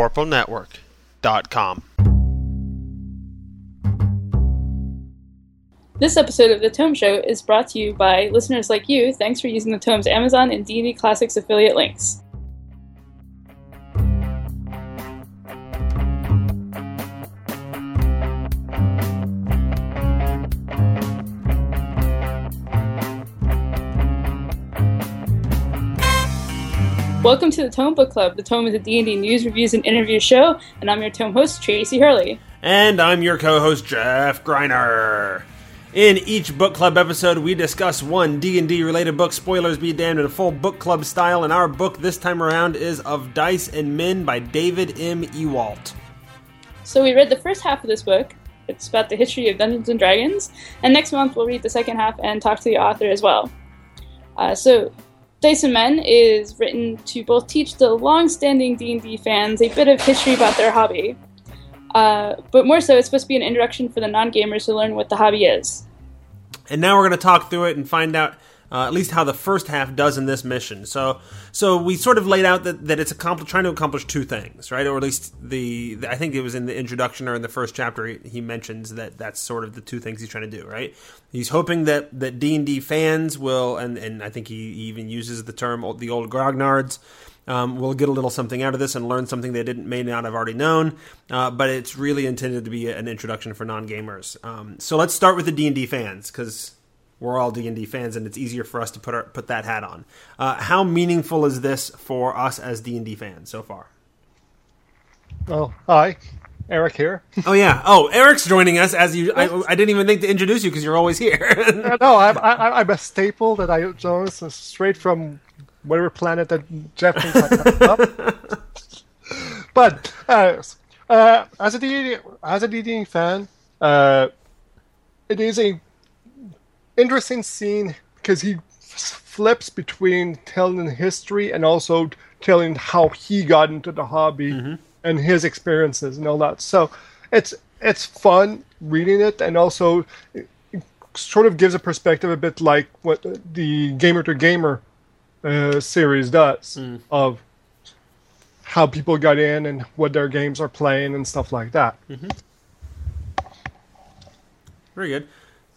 [0.00, 1.82] thevorpalnetwork.com.
[5.98, 9.12] This episode of The Tome Show is brought to you by listeners like you.
[9.12, 12.19] Thanks for using the Tome's Amazon and D&D Classics affiliate links.
[27.30, 28.36] Welcome to the Tome Book Club.
[28.36, 31.62] The Tome is a D&D news, reviews, and interview show, and I'm your Tome host,
[31.62, 32.40] Tracy Hurley.
[32.60, 35.44] And I'm your co-host Jeff Greiner.
[35.94, 39.32] In each book club episode, we discuss one D&D related book.
[39.32, 42.74] Spoilers be damned in a full book club style, and our book this time around
[42.74, 45.22] is Of Dice and Men by David M.
[45.26, 45.94] Ewalt.
[46.82, 48.34] So we read the first half of this book.
[48.66, 50.50] It's about the history of Dungeons and Dragons,
[50.82, 53.48] and next month we'll read the second half and talk to the author as well.
[54.36, 54.92] Uh, so
[55.40, 60.00] Dice and Men is written to both teach the long-standing D&D fans a bit of
[60.00, 61.16] history about their hobby,
[61.94, 64.94] uh, but more so, it's supposed to be an introduction for the non-gamers to learn
[64.94, 65.86] what the hobby is.
[66.68, 68.34] And now we're going to talk through it and find out
[68.72, 70.86] uh, at least how the first half does in this mission.
[70.86, 71.20] So,
[71.52, 74.70] so we sort of laid out that, that it's accompli- trying to accomplish two things,
[74.70, 74.86] right?
[74.86, 77.48] Or at least the, the I think it was in the introduction or in the
[77.48, 80.56] first chapter he, he mentions that that's sort of the two things he's trying to
[80.56, 80.94] do, right?
[81.32, 85.08] He's hoping that that D and D fans will, and and I think he, even
[85.08, 86.98] uses the term the old grognards.
[87.48, 90.04] Um, will get a little something out of this and learn something they didn't may
[90.04, 90.96] not have already known.
[91.28, 94.36] Uh, but it's really intended to be an introduction for non gamers.
[94.44, 96.72] Um, so let's start with the D and D fans because
[97.20, 99.46] we're all D and D fans, and it's easier for us to put our, put
[99.48, 100.06] that hat on.
[100.38, 103.86] Uh, how meaningful is this for us as D and D fans so far?
[105.46, 106.16] Oh, hi,
[106.70, 107.22] Eric here.
[107.46, 107.82] oh yeah.
[107.84, 109.32] Oh, Eric's joining us as you.
[109.34, 111.54] I, I didn't even think to introduce you because you're always here.
[111.66, 115.40] uh, no, I'm, I, I'm a staple that I chose straight from
[115.82, 118.00] whatever planet that Jeff thinks I up.
[119.74, 120.62] but uh,
[121.08, 123.48] uh, as a D as a D fan,
[123.80, 124.28] uh,
[125.28, 125.80] it is a
[127.00, 133.92] interesting scene because he flips between telling history and also telling how he got into
[133.92, 134.74] the hobby mm-hmm.
[135.04, 136.60] and his experiences and all that.
[136.60, 136.90] So
[137.32, 140.48] it's it's fun reading it and also it
[141.14, 143.24] sort of gives a perspective a bit like what
[143.54, 144.80] the Gamer to Gamer
[145.42, 147.00] uh, series does mm.
[147.10, 147.40] of
[148.62, 151.96] how people got in and what their games are playing and stuff like that.
[152.08, 152.28] Mm-hmm.
[154.94, 155.28] Very good.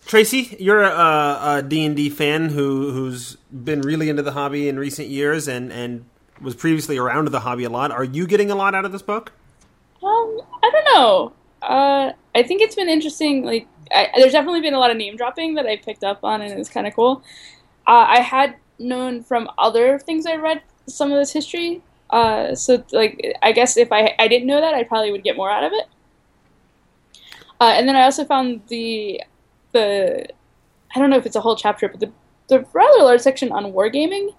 [0.05, 5.07] Tracy, you're a, a D&D fan who who's been really into the hobby in recent
[5.07, 6.05] years and and
[6.41, 7.91] was previously around the hobby a lot.
[7.91, 9.31] Are you getting a lot out of this book?
[10.03, 11.33] Um, I don't know.
[11.61, 13.43] Uh, I think it's been interesting.
[13.43, 16.41] Like, I, there's definitely been a lot of name dropping that I picked up on,
[16.41, 17.23] and it's kind of cool.
[17.87, 21.81] Uh, I had known from other things I read some of this history.
[22.09, 25.37] Uh, so, like, I guess if I I didn't know that, I probably would get
[25.37, 25.87] more out of it.
[27.61, 29.21] Uh, and then I also found the
[29.73, 30.28] the
[30.95, 32.11] I don't know if it's a whole chapter, but the
[32.50, 34.34] the rather large section on wargaming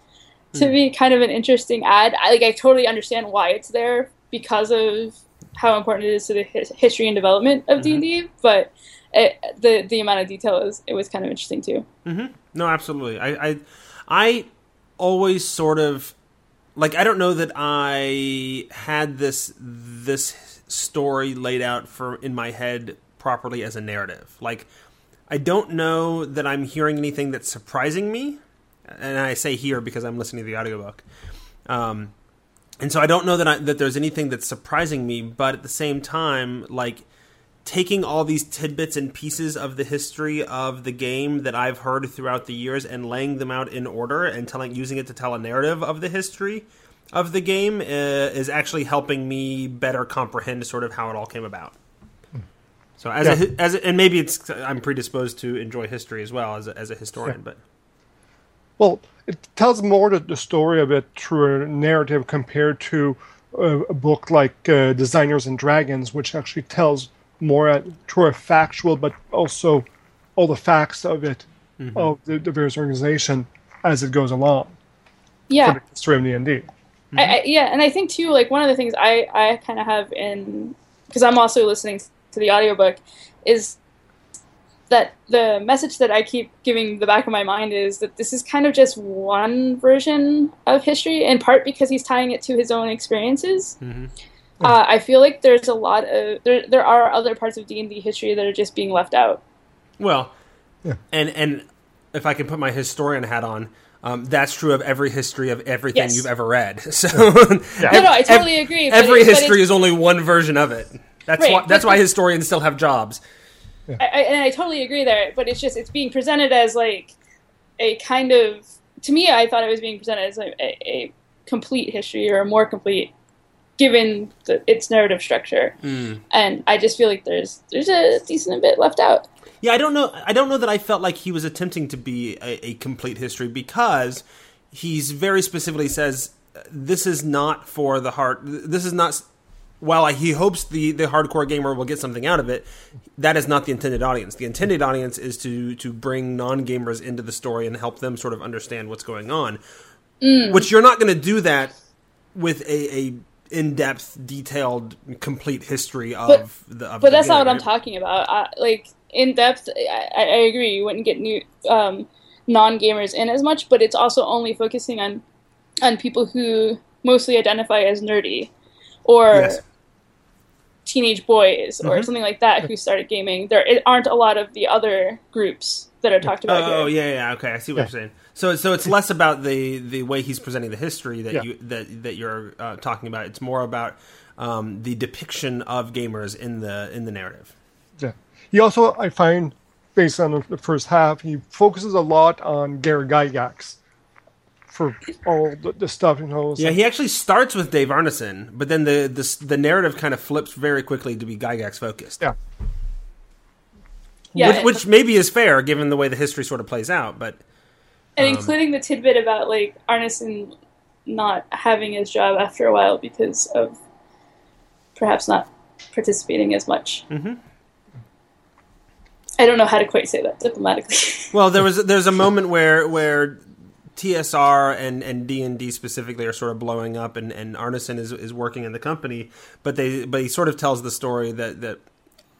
[0.55, 0.73] to hmm.
[0.73, 2.15] be kind of an interesting ad.
[2.21, 5.17] I, like I totally understand why it's there because of
[5.57, 8.73] how important it is to the his, history and development of D and D, but
[9.13, 11.85] it, the the amount of detail is it was kind of interesting too.
[12.07, 12.33] Mm-hmm.
[12.55, 13.19] No, absolutely.
[13.19, 13.59] I, I
[14.09, 14.45] I
[14.99, 16.15] always sort of
[16.77, 22.51] like I don't know that I had this this story laid out for in my
[22.51, 24.37] head properly as a narrative.
[24.41, 24.67] Like
[25.29, 28.39] I don't know that I'm hearing anything that's surprising me,
[28.87, 31.03] and I say here because I'm listening to the audiobook.
[31.67, 32.13] Um,
[32.81, 35.63] and so I don't know that I, that there's anything that's surprising me, but at
[35.63, 37.05] the same time, like
[37.65, 42.09] taking all these tidbits and pieces of the history of the game that I've heard
[42.11, 45.35] throughout the years and laying them out in order and telling using it to tell
[45.35, 46.65] a narrative of the history
[47.13, 51.27] of the game uh, is actually helping me better comprehend sort of how it all
[51.27, 51.73] came about.
[53.05, 53.47] So as yeah.
[53.47, 56.79] a, as a, and maybe it's I'm predisposed to enjoy history as well as a,
[56.79, 57.45] as a historian, yeah.
[57.45, 57.59] but
[58.79, 63.15] well, it tells more the, the story of it through a narrative compared to
[63.59, 68.33] a, a book like uh, Designers and Dragons, which actually tells more at, through a
[68.33, 69.85] factual, but also
[70.35, 71.45] all the facts of it
[71.79, 71.95] mm-hmm.
[71.99, 73.47] of the, the, various organization
[73.85, 74.67] as it goes along.
[75.49, 76.63] Yeah, for the history of D and D.
[77.13, 80.11] Yeah, and I think too, like one of the things I I kind of have
[80.15, 80.75] in
[81.07, 82.01] because I'm also listening
[82.35, 82.97] to the audiobook
[83.47, 83.77] is
[84.91, 88.33] that the message that I keep giving the back of my mind is that this
[88.33, 92.57] is kind of just one version of history, in part because he's tying it to
[92.57, 93.79] his own experiences.
[93.81, 94.07] Mm-hmm.
[94.61, 96.67] Uh, I feel like there's a lot of there.
[96.69, 99.43] There are other parts of D and D history that are just being left out.
[99.99, 100.33] Well,
[100.85, 100.95] yeah.
[101.13, 101.65] and and
[102.13, 103.71] if I can put my historian hat on,
[104.05, 106.17] Um, that's true of every history of everything Yes.
[106.17, 106.81] you've ever read.
[106.93, 107.57] So No,
[107.91, 108.91] no, I totally agree.
[108.91, 110.87] every it- history is only one version of it.
[111.27, 111.67] That's Right, why.
[111.67, 113.21] That's why historians still have jobs.
[113.89, 117.13] I, I, and I totally agree there, but it's just it's being presented as like
[117.79, 118.67] a kind of
[119.03, 121.13] to me, I thought it was being presented as like a, a
[121.47, 123.13] complete history or a more complete,
[123.77, 125.77] given the, its narrative structure.
[125.83, 126.15] Hmm.
[126.31, 129.29] And I just feel like there's there's a decent bit left out.
[129.61, 130.13] Yeah, I don't know.
[130.27, 133.19] I don't know that I felt like he was attempting to be a, a complete
[133.19, 134.25] history because
[134.71, 138.41] he's very specifically says uh, this is not for the heart.
[138.43, 139.21] This is not.
[139.81, 142.67] While he hopes the the hardcore gamer will get something out of it,
[143.19, 144.35] that is not the intended audience.
[144.35, 148.17] The intended audience is to to bring non gamers into the story and help them
[148.17, 149.59] sort of understand what's going on.
[150.23, 151.75] Which you're not going to do that
[152.35, 153.15] with a, a
[153.51, 156.29] in depth, detailed, complete history of
[156.69, 156.87] But- the.
[156.87, 158.29] Of But the that's not game, what I'm talking about.
[158.31, 160.77] I, like in depth, I, I I agree.
[160.77, 162.09] You wouldn't get new um,
[162.47, 165.23] non gamers in as much, but it's also only focusing on
[165.83, 168.49] on people who mostly identify as nerdy
[169.05, 169.61] or Yes.
[170.85, 172.05] teenage boys or Mhm.
[172.05, 173.49] something like that who started gaming.
[173.49, 177.03] There it aren't a lot of the other groups that are talked about Oh here.
[177.03, 177.53] yeah, yeah, okay.
[177.53, 177.83] I see what Yeah.
[177.85, 178.11] you're saying.
[178.35, 181.43] So, so it's less about the the way he's presenting the history that Yeah.
[181.43, 183.27] you that that you're uh, talking about.
[183.27, 183.97] It's more about
[184.37, 187.55] um, the depiction of gamers in the in the narrative.
[188.01, 188.13] Yeah.
[188.51, 189.55] He also, I find,
[189.95, 193.77] based on the- the first half, he focuses a lot on Gary Gygax
[194.75, 196.53] for all the, the stuff, you know.
[196.59, 200.19] Yeah, he actually starts with Dave Arneson, but then the the, the narrative kind of
[200.19, 202.35] flips very quickly to be Gygax focused, yeah.
[204.33, 207.21] Yeah, which, which maybe is fair given the way the history sort of plays out.
[207.21, 207.37] But
[208.17, 210.57] and um, including the tidbit about like Arneson
[211.07, 213.79] not having his job after a while because of
[214.97, 215.49] perhaps not
[215.95, 217.05] participating as much.
[217.09, 217.39] Mhm.
[219.39, 220.97] I don't know how to quite say that diplomatically.
[221.33, 223.39] Well, there was there's a moment where where
[223.97, 227.99] TSR and and D and D specifically are sort of blowing up, and and Arneson
[227.99, 229.31] is is working in the company,
[229.63, 231.81] but they but he sort of tells the story that that.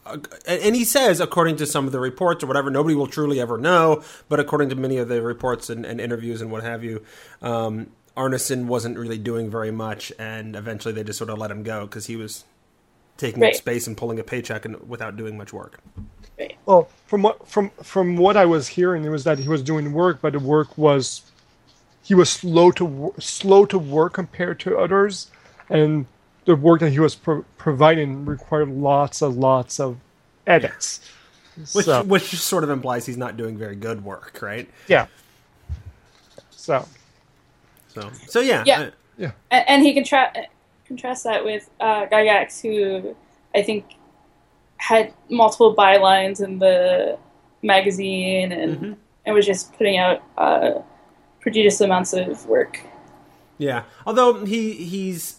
[0.07, 3.09] uh, And and he says, according to some of the reports or whatever, nobody will
[3.09, 4.03] truly ever know.
[4.29, 7.05] But according to many of the reports and, and interviews and what have you,
[7.43, 11.63] um, Arneson wasn't really doing very much, and eventually they just sort of let him
[11.65, 12.45] go because he was
[13.19, 15.81] taking up space and pulling a paycheck and without doing much work.
[16.39, 16.57] right.
[16.67, 19.93] Well, from what from from what I was hearing, it was that he was doing
[19.93, 21.23] work, but the work was
[22.05, 25.31] he was slow to slow to work compared to others,
[25.69, 26.07] and
[26.45, 29.97] the work that he was pro- providing required lots and lots of
[30.47, 31.01] edits.
[31.73, 34.69] Which So, which just sort of implies he's not doing very good work, right?
[34.89, 35.07] yeah.
[36.51, 36.87] So
[37.89, 38.81] So so yeah, Yeah.
[38.81, 40.33] uh, yeah, And, and he contra-
[40.89, 43.15] contrasts that with uh, Gygax, who
[43.55, 43.85] I think
[44.79, 47.17] had multiple bylines in the
[47.63, 48.97] magazine and Mhm.
[49.25, 50.81] and was just putting out uh,
[51.45, 52.81] prodigious amounts of work.
[53.59, 53.85] yeah.
[54.07, 55.37] Although he he's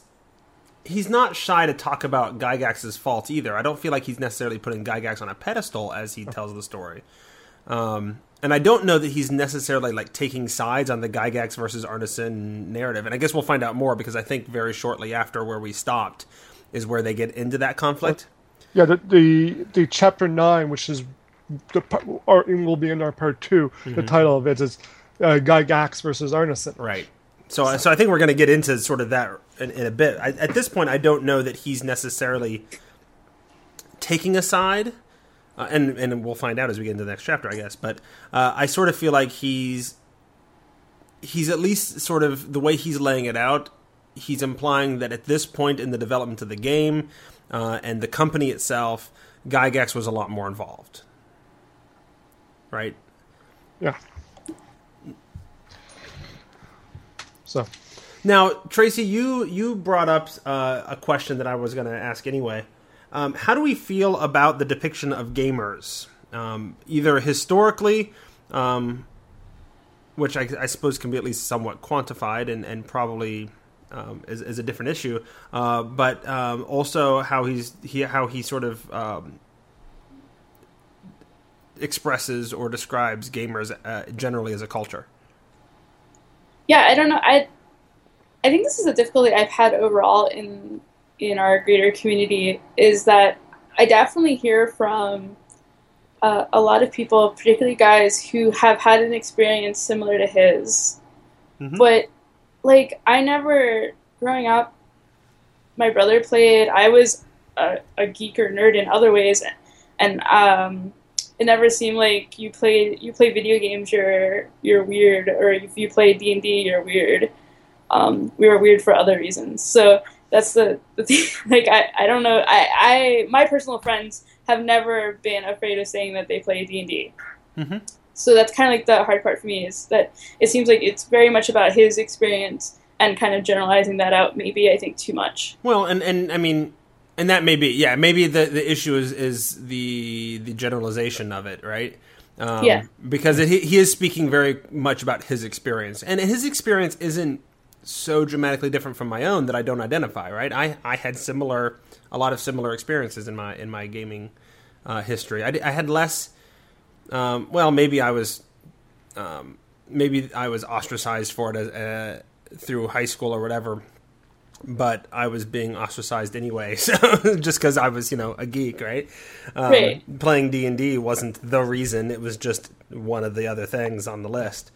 [0.86, 3.58] he's not shy to talk about Gygax's faults either.
[3.58, 6.62] I don't feel like he's necessarily putting Gygax on a pedestal as he tells the
[6.62, 7.02] story.
[7.68, 11.84] Um, and I don't know that he's necessarily like taking sides on the Gygax versus
[11.84, 13.08] Arneson narrative.
[13.08, 15.74] And I guess we'll find out more because I think very shortly after where we
[15.74, 16.28] stopped
[16.72, 18.28] is where they get into that conflict.
[18.76, 18.86] yeah.
[18.86, 21.04] The the, the chapter nine, which is
[21.74, 24.78] the part- or will be in our part 2 The title of it is
[25.20, 26.78] uh, Gygax versus Arneson.
[26.78, 27.08] Right.
[27.48, 29.92] So, so I think we're going to get into sort of that in, in a
[29.92, 30.18] bit.
[30.20, 32.66] I, at this point, I don't know that he's necessarily
[34.00, 34.94] taking a side,
[35.58, 37.76] uh, and and we'll find out as we get into the next chapter, I guess.
[37.76, 38.00] But
[38.34, 39.96] uh, I sort of feel like he's
[41.22, 43.70] he's at least sort of the way he's laying it out.
[44.16, 47.10] He's implying that at this point in the development of the game
[47.52, 49.12] uh, and the company itself,
[49.48, 51.02] Gygax was a lot more involved.
[52.72, 52.96] Right.
[53.80, 53.98] Yeah.
[57.56, 57.66] So
[58.26, 62.28] Now, Tracy, you you brought up uh, a question that I was going to ask
[62.28, 62.66] anyway.
[63.14, 68.12] Um, how do we feel about the depiction of gamers, um, either historically,
[68.52, 69.08] um,
[70.18, 73.50] which I, I suppose can be at least somewhat quantified and and probably
[73.90, 78.42] um, is, is a different issue, uh, but um, also how he's he how he
[78.42, 79.40] sort of um,
[81.80, 85.08] expresses or describes gamers uh, generally as a culture.
[86.68, 87.20] Yeah, I don't know.
[87.22, 87.48] I
[88.44, 90.82] I think this is a difficulty I've had overall in
[91.20, 93.38] in our greater community is that
[93.78, 95.36] I definitely hear from
[96.22, 101.00] uh, a lot of people, particularly guys who have had an experience similar to his,
[101.62, 101.78] Mhm.
[101.78, 102.06] but
[102.64, 104.74] like I never growing up.
[105.78, 106.70] My brother played.
[106.70, 107.26] I was
[107.58, 109.44] a, a geek or nerd in other ways,
[110.00, 110.94] and um,
[111.40, 115.72] it never seemed like you play you play video games you're you're weird or if
[115.76, 117.32] you play D and D you're weird.
[117.92, 119.64] Um, we were weird for other reasons.
[119.64, 120.02] So
[120.32, 121.26] that's the, the thing.
[121.46, 122.44] Like I, I don't know.
[122.48, 126.80] I, I my personal friends have never been afraid of saying that they play D
[126.80, 127.14] and D.
[127.58, 127.82] Mhm.
[128.14, 130.82] So that's kind of like the hard part for me is that it seems like
[130.82, 134.38] it's very much about his experience and kind of generalizing that out.
[134.38, 135.58] Maybe I think too much.
[135.64, 136.74] Well, and and I mean,
[137.18, 141.46] and that may be yeah, maybe the the issue is is the the generalization of
[141.46, 141.98] it, right?
[142.38, 142.84] Um, Yeah.
[143.08, 147.42] Because it, he he is speaking very much about his experience, and his experience isn't
[147.84, 150.32] so dramatically different from my own that I don't identify.
[150.32, 150.52] Right?
[150.52, 151.80] I I had similar
[152.12, 154.32] a lot of similar experiences in my in my gaming
[154.86, 155.44] uh, history.
[155.44, 156.30] I, I had less.
[157.12, 158.44] Um, well, maybe I was
[159.16, 159.58] um,
[159.88, 162.22] maybe I was ostracized for it as, uh,
[162.58, 163.84] through high school or whatever.
[164.68, 166.96] But I was being ostracized anyway, so
[167.36, 169.08] just because I was, you know, a geek, right?
[169.56, 170.20] Um, Right.
[170.20, 174.08] Playing D and D wasn't the reason; it was just one of the other things
[174.08, 174.72] on the list,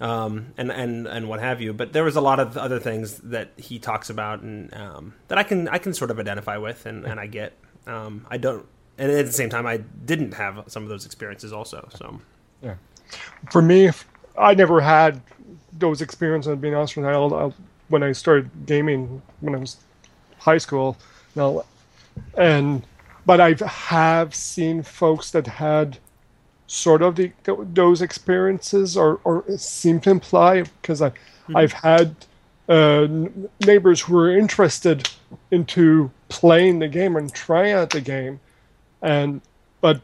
[0.00, 1.72] um, and and and what have you.
[1.72, 5.38] But there was a lot of other things that he talks about, and um, that
[5.38, 7.54] I can I can sort of identify with, and, and I get.
[7.86, 8.66] Um, I don't,
[8.98, 11.88] and at the same time, I didn't have some of those experiences also.
[11.96, 12.20] So
[12.62, 12.74] Yeah.
[13.50, 13.90] For me,
[14.38, 15.20] I never had
[15.72, 16.96] those experiences of being honest.
[17.88, 19.76] When I started gaming when I was
[20.38, 20.96] high school,
[21.34, 21.64] now,
[22.36, 22.86] and
[23.26, 25.98] but I have seen folks that had
[26.66, 31.12] sort of the, those experiences, or or seem to imply because I
[31.54, 32.14] I've had
[32.68, 33.06] uh,
[33.66, 35.08] neighbors who were interested
[35.50, 38.40] into playing the game and trying out the game,
[39.02, 39.42] and
[39.80, 40.00] but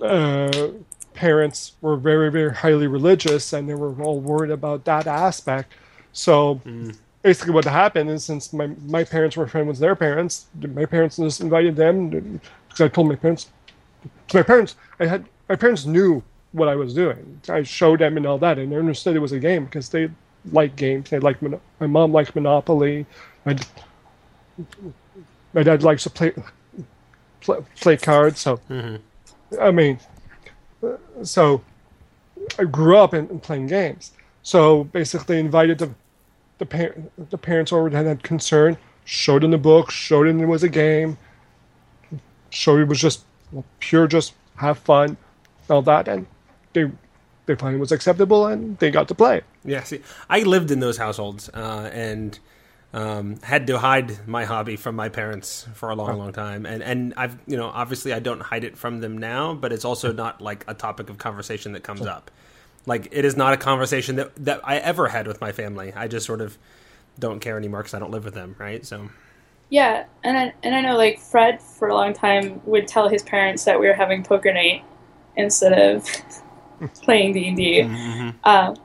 [0.00, 0.68] uh,
[1.16, 5.72] parents were very, very highly religious and they were all worried about that aspect.
[6.12, 6.60] So
[7.26, 10.46] basically, what happened is since my, my parents were friends with their parents,
[10.80, 12.08] my parents just invited them
[12.68, 13.50] because I told my parents.
[14.32, 17.40] My parents, I had my parents knew what I was doing.
[17.48, 20.08] I showed them and all that, and they understood it was a game because they
[20.52, 21.10] like games.
[21.10, 23.06] They like my mom liked Monopoly.
[23.44, 23.56] My,
[25.52, 26.32] my dad likes to play
[27.40, 28.38] play, play cards.
[28.38, 29.60] So mm-hmm.
[29.60, 29.98] I mean,
[31.24, 31.60] so
[32.56, 34.12] I grew up in, in playing games.
[34.44, 35.90] So basically, invited the
[36.58, 40.62] the, par- the parents that had concern, showed them the book, showed them it was
[40.62, 41.18] a game,
[42.50, 43.24] showed it was just
[43.80, 45.16] pure, just have fun,
[45.68, 46.26] all that, and
[46.72, 46.90] they
[47.46, 49.40] they found it was acceptable and they got to play.
[49.64, 52.38] Yeah, see, I lived in those households uh, and
[52.92, 56.66] um, had to hide my hobby from my parents for a long, long time.
[56.66, 59.84] And and I've you know obviously I don't hide it from them now, but it's
[59.84, 62.30] also not like a topic of conversation that comes up.
[62.86, 65.92] Like it is not a conversation that that I ever had with my family.
[65.94, 66.56] I just sort of
[67.18, 68.84] don't care anymore because I don't live with them, right?
[68.86, 69.10] So
[69.68, 73.22] Yeah, and I, and I know like Fred for a long time would tell his
[73.22, 74.84] parents that we were having poker night
[75.36, 76.08] instead of
[77.02, 77.82] playing D and D.
[78.44, 78.76] Um,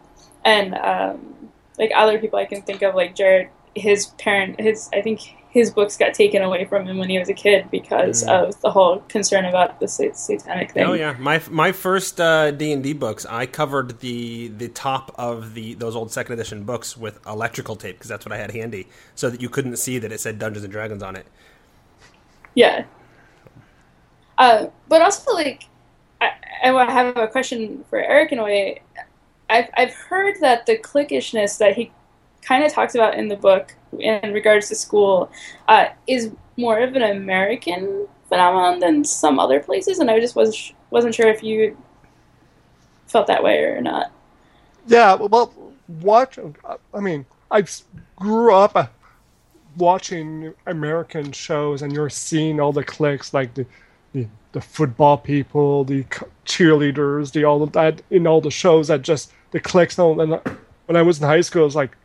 [0.44, 5.02] and um, like other people I can think of, like Jared, his parent, his I
[5.02, 8.60] think his books got taken away from him when he was a kid because of
[8.62, 10.86] the whole concern about the sa- satanic thing.
[10.86, 15.54] Oh yeah, my my first D and D books, I covered the the top of
[15.54, 18.88] the those old second edition books with electrical tape because that's what I had handy,
[19.14, 21.28] so that you couldn't see that it said Dungeons and Dragons on it.
[22.56, 22.86] Yeah.
[24.38, 25.66] Uh, but also, like,
[26.20, 26.32] I,
[26.64, 28.82] I have a question for Eric in a way.
[29.50, 31.92] I've, I've heard that the cliquishness that he
[32.42, 35.32] kind of talks about in the book in regards to school
[35.68, 40.74] uh, is more of an American phenomenon than some other places, and I just was,
[40.90, 41.78] wasn't sure if you
[43.08, 44.12] felt that way or not.
[44.88, 45.54] Yeah, well,
[46.02, 46.40] watch.
[46.94, 47.66] I mean, I
[48.16, 48.88] grew up uh,
[49.78, 53.66] watching American shows, and you're seeing all the cliques, like the
[54.14, 56.04] the, the football people, the
[56.46, 58.88] cheerleaders, the all of that in all the shows.
[58.88, 59.98] That just the cliques.
[59.98, 60.40] And
[60.86, 61.96] when I was in high school, it was like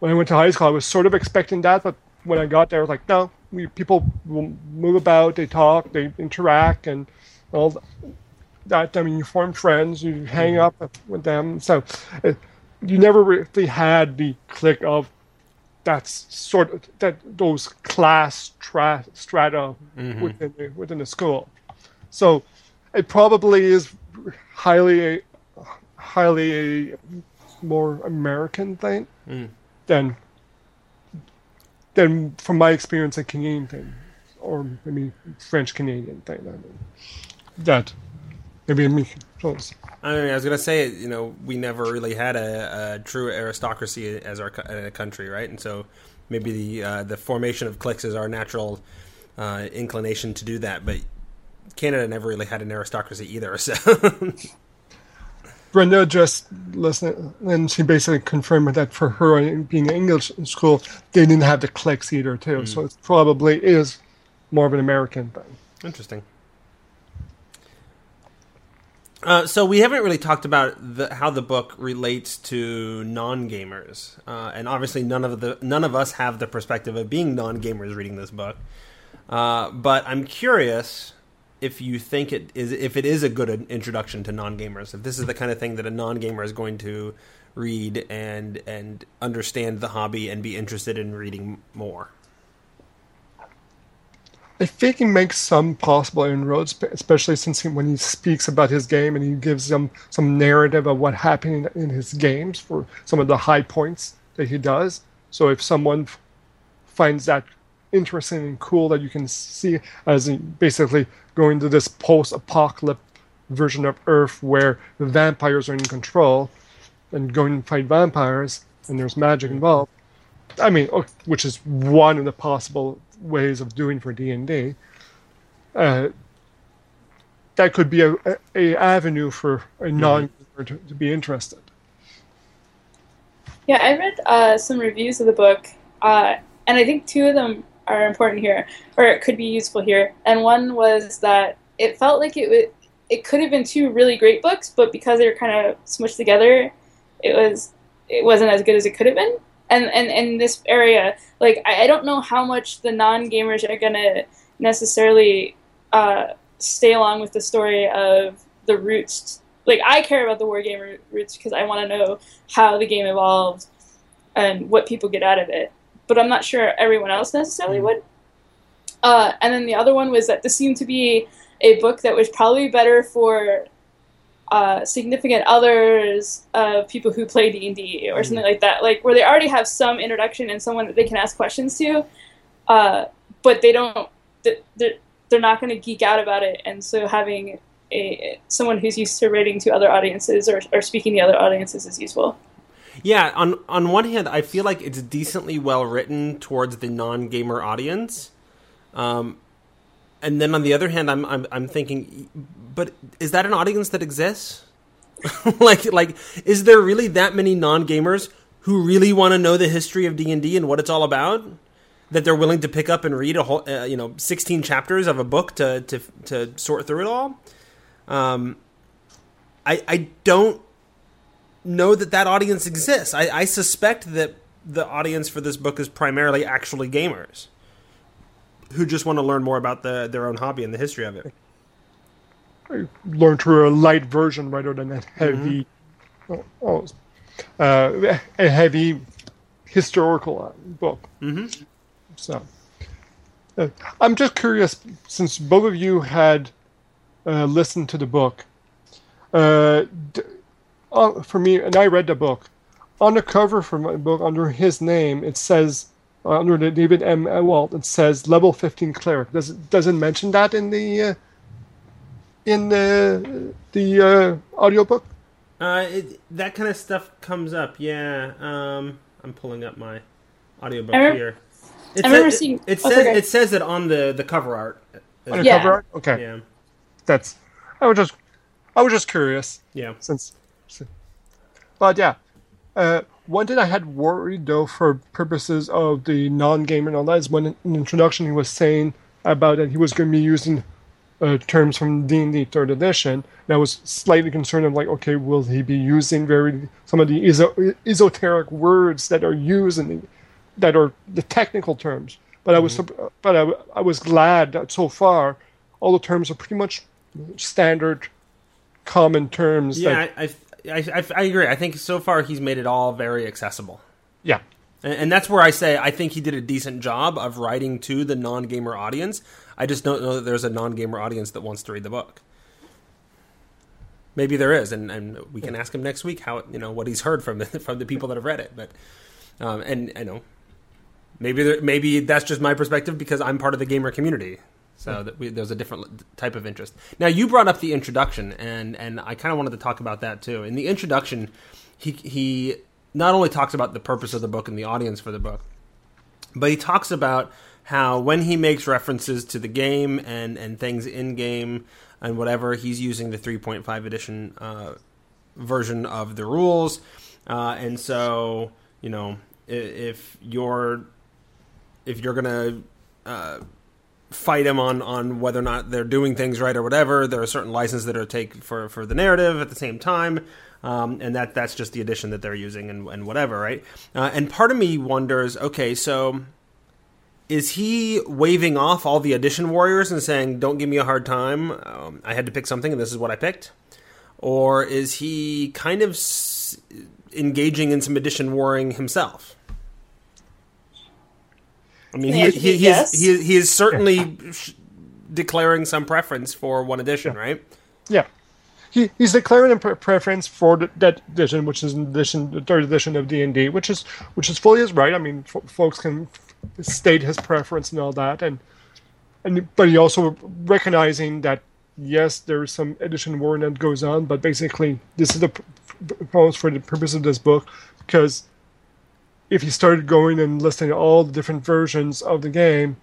[0.00, 2.46] when I went to high school, I was sort of expecting that, but when I
[2.46, 6.86] got there, I was like, no, we, people will move about, they talk, they interact,
[6.86, 7.06] and
[7.52, 7.80] all
[8.66, 8.96] that.
[8.96, 10.74] I mean, you form friends, you hang up
[11.06, 11.60] with them.
[11.60, 11.82] So
[12.24, 12.32] uh,
[12.84, 15.08] you never really had the click of
[15.84, 19.74] that's sort of that those class tra- strata
[20.20, 21.48] within the, within the school.
[22.10, 22.42] So
[22.94, 23.94] it probably is
[24.54, 25.22] highly
[25.96, 26.96] highly a
[27.62, 29.06] more American thing
[29.90, 30.16] than
[31.94, 33.92] than from my experience a Canadian thing,
[34.40, 36.38] or maybe French Canadian thing.
[36.40, 36.78] I mean,
[37.58, 37.92] that
[38.68, 39.06] maybe me.
[39.40, 39.74] close.
[40.02, 43.30] I mean, I was gonna say, you know, we never really had a, a true
[43.30, 45.50] aristocracy as our co- a country, right?
[45.50, 45.86] And so
[46.28, 48.80] maybe the uh, the formation of cliques is our natural
[49.36, 50.86] uh, inclination to do that.
[50.86, 50.98] But
[51.74, 53.58] Canada never really had an aristocracy either.
[53.58, 53.74] So
[55.72, 61.26] Brenda just listened, and she basically confirmed that for her being an English school, they
[61.26, 62.66] didn't have the cliques either, too.
[62.66, 63.98] So it probably is
[64.50, 65.56] more of an American thing.
[65.84, 66.22] interesting.
[69.22, 74.50] Uh, so we haven't really talked about the, how the book relates to non-gamers, uh,
[74.54, 78.16] and obviously none of the none of us have the perspective of being non-gamers reading
[78.16, 78.56] this book.
[79.28, 81.12] Uh, but I'm curious
[81.60, 84.94] if you think it is if it is a good introduction to non-gamers.
[84.94, 87.14] If this is the kind of thing that a non-gamer is going to
[87.54, 92.10] read and and understand the hobby and be interested in reading more.
[94.62, 98.86] I think he makes some possible inroads, especially since he, when he speaks about his
[98.86, 102.86] game and he gives them some narrative of what happened in, in his games for
[103.06, 105.00] some of the high points that he does.
[105.30, 106.08] So if someone
[106.84, 107.44] finds that
[107.92, 113.00] interesting and cool, that you can see as basically going to this post-apocalypse
[113.50, 116.50] version of Earth where the vampires are in control
[117.12, 119.90] and going to fight vampires and there's magic involved.
[120.60, 120.88] I mean,
[121.26, 124.74] which is one of the possible ways of doing for D and D.
[125.74, 126.08] Uh,
[127.56, 131.58] that could be a, a, a avenue for a non to, to be interested.
[133.66, 135.66] Yeah, I read uh, some reviews of the book,
[136.02, 139.82] uh, and I think two of them are important here, or it could be useful
[139.82, 140.14] here.
[140.26, 142.70] And one was that it felt like it would,
[143.08, 146.16] it could have been two really great books, but because they were kind of smushed
[146.16, 146.72] together,
[147.22, 147.72] it was
[148.08, 149.36] it wasn't as good as it could have been.
[149.68, 153.68] And and in this area, like I, I don't know how much the non gamers
[153.68, 154.24] are gonna
[154.58, 155.56] necessarily
[155.92, 159.42] uh, stay along with the story of the roots.
[159.66, 162.18] Like I care about the wargamer roots because I want to know
[162.50, 163.66] how the game evolved
[164.36, 165.72] and what people get out of it.
[166.10, 168.02] But I'm not sure everyone else necessarily would.
[169.00, 171.28] Uh, and then the other one was that this seemed to be
[171.60, 173.66] a book that was probably better for
[174.50, 179.04] uh, significant others of people who play D and D or something like that, like
[179.04, 182.04] where they already have some introduction and someone that they can ask questions to,
[182.66, 183.04] uh,
[183.42, 184.08] but they don't.
[184.42, 184.94] They're,
[185.28, 187.60] they're not going to geek out about it, and so having
[187.92, 191.86] a someone who's used to writing to other audiences or, or speaking to other audiences
[191.86, 192.36] is useful.
[193.02, 197.28] Yeah, on on one hand, I feel like it's decently well written towards the non
[197.28, 198.30] gamer audience.
[198.94, 199.38] Um,
[200.22, 202.28] and then on the other hand, I'm I'm I'm thinking,
[202.74, 204.64] but is that an audience that exists?
[205.60, 209.68] like like is there really that many non gamers who really want to know the
[209.68, 211.44] history of D and D and what it's all about?
[212.10, 215.06] That they're willing to pick up and read a whole, uh, you know, sixteen chapters
[215.06, 217.40] of a book to to to sort through it all.
[218.08, 218.56] Um,
[219.64, 220.60] I I don't
[221.64, 223.14] know that that audience exists.
[223.14, 227.46] I, I suspect that the audience for this book is primarily actually gamers
[228.74, 231.16] who just want to learn more about the their own hobby and the history of
[231.16, 231.32] it.
[233.04, 235.66] Learn through a light version rather than a heavy,
[236.28, 236.86] oh, oh,
[237.58, 239.00] uh, a heavy
[239.64, 241.08] historical uh, book.
[241.20, 241.64] Mm-hmm.
[242.14, 242.42] So,
[243.58, 243.68] uh,
[244.00, 246.50] I'm just curious, since both of you had
[247.26, 248.44] uh, listened to the book.
[249.32, 250.22] Uh, d-
[250.92, 252.46] uh, for me, and I read the book.
[253.00, 255.86] On the cover for my book, under his name, it says
[256.24, 257.24] uh, under the David M.
[257.24, 259.32] Ewalt, it says level 15 cleric.
[259.32, 261.14] Does it doesn't mention that in the uh,
[262.46, 265.04] in the the uh, audiobook?
[265.60, 267.76] Uh, it, that kind of stuff comes up.
[267.78, 270.00] Yeah, um, I'm pulling up my
[270.62, 271.36] audiobook I remember- here.
[271.94, 273.18] It I remember says- seeing- It, it oh, says okay.
[273.18, 274.82] it says it on the the cover art.
[275.30, 275.58] On the Yeah.
[275.58, 275.86] cover art?
[275.94, 276.40] Okay, Yeah,
[277.06, 277.36] that's.
[277.80, 278.12] I was just
[278.76, 279.62] I was just curious.
[279.72, 279.94] yeah.
[280.00, 280.32] since,
[281.80, 282.14] but yeah,
[282.76, 287.18] uh, one thing I had worried though for purposes of the non-gamer and all that
[287.18, 290.22] is when in the introduction he was saying about that he was going to be
[290.22, 290.62] using
[291.20, 293.24] uh, terms from D&D third edition.
[293.46, 297.08] And I was slightly concerned of like, okay, will he be using very some of
[297.08, 300.06] the eso- esoteric words that are used in the,
[300.58, 302.18] that are the technical terms?
[302.44, 305.36] But I was, sup- but I, I was glad that so far
[305.80, 306.82] all the terms are pretty much
[307.36, 308.08] standard,
[308.86, 309.80] common terms.
[309.82, 310.30] that, Yeah, I,
[310.66, 311.46] I, I, I agree.
[311.46, 313.80] I think so far he's made it all very accessible.
[314.22, 314.40] yeah.
[314.82, 317.78] And, and that's where I say I think he did a decent job of writing
[317.80, 319.22] to the non gamer audience.
[319.56, 321.90] I just don't know that there's a non gamer audience that wants to read the
[321.90, 322.22] book.
[324.16, 326.86] Maybe there is, and, and we can ask him next week how you know what
[326.86, 328.52] he's heard from the, from the people that have read it.
[328.56, 328.70] But
[329.38, 330.22] um, and I know
[331.18, 334.38] maybe there, maybe that's just my perspective because I'm part of the gamer community.
[334.80, 336.74] So that we, there's a different type of interest.
[336.98, 340.00] Now you brought up the introduction, and and I kind of wanted to talk about
[340.00, 340.42] that too.
[340.42, 341.28] In the introduction,
[341.76, 342.54] he he
[342.94, 345.42] not only talks about the purpose of the book and the audience for the book,
[346.34, 347.30] but he talks about
[347.64, 351.66] how when he makes references to the game and and things in game
[352.00, 354.76] and whatever, he's using the 3.5 edition uh,
[355.36, 356.80] version of the rules,
[357.26, 360.86] uh, and so you know if you're
[361.84, 362.62] if you're gonna
[363.04, 363.40] uh,
[364.10, 367.26] fight him on on whether or not they're doing things right or whatever, there are
[367.26, 370.26] certain licenses that are take for for the narrative at the same time.
[370.62, 373.64] Um, and that that's just the edition that they're using and, and whatever, right?
[373.94, 376.20] Uh, and part of me wonders, okay, so
[377.30, 381.06] is he waving off all the edition warriors and saying, "Don't give me a hard
[381.06, 381.52] time.
[381.62, 383.52] Um, I had to pick something, and this is what I picked,"
[384.18, 386.58] or is he kind of s-
[387.14, 389.36] engaging in some edition warring himself?
[391.94, 394.52] I mean, he, Yeah, he, he, is, he, he is certainly sh-
[395.14, 397.42] declaring some preference for one edition, right?
[397.88, 398.06] Yeah.
[398.70, 402.40] He, he's declaring a pre- preference for the, that edition, which is an edition, the
[402.40, 403.82] third edition of D and D, which is
[404.14, 404.94] which is fully his right.
[404.94, 406.06] I mean, f- folks can
[406.60, 408.38] state his preference and all that, and
[409.24, 411.42] and but he also recognizing that
[411.76, 415.42] yes, there is some edition war that goes on, but basically this is the p-
[415.88, 417.48] p- for the purpose of this book
[417.78, 418.24] because
[419.30, 422.76] if he started going and listening to all the different versions of the game,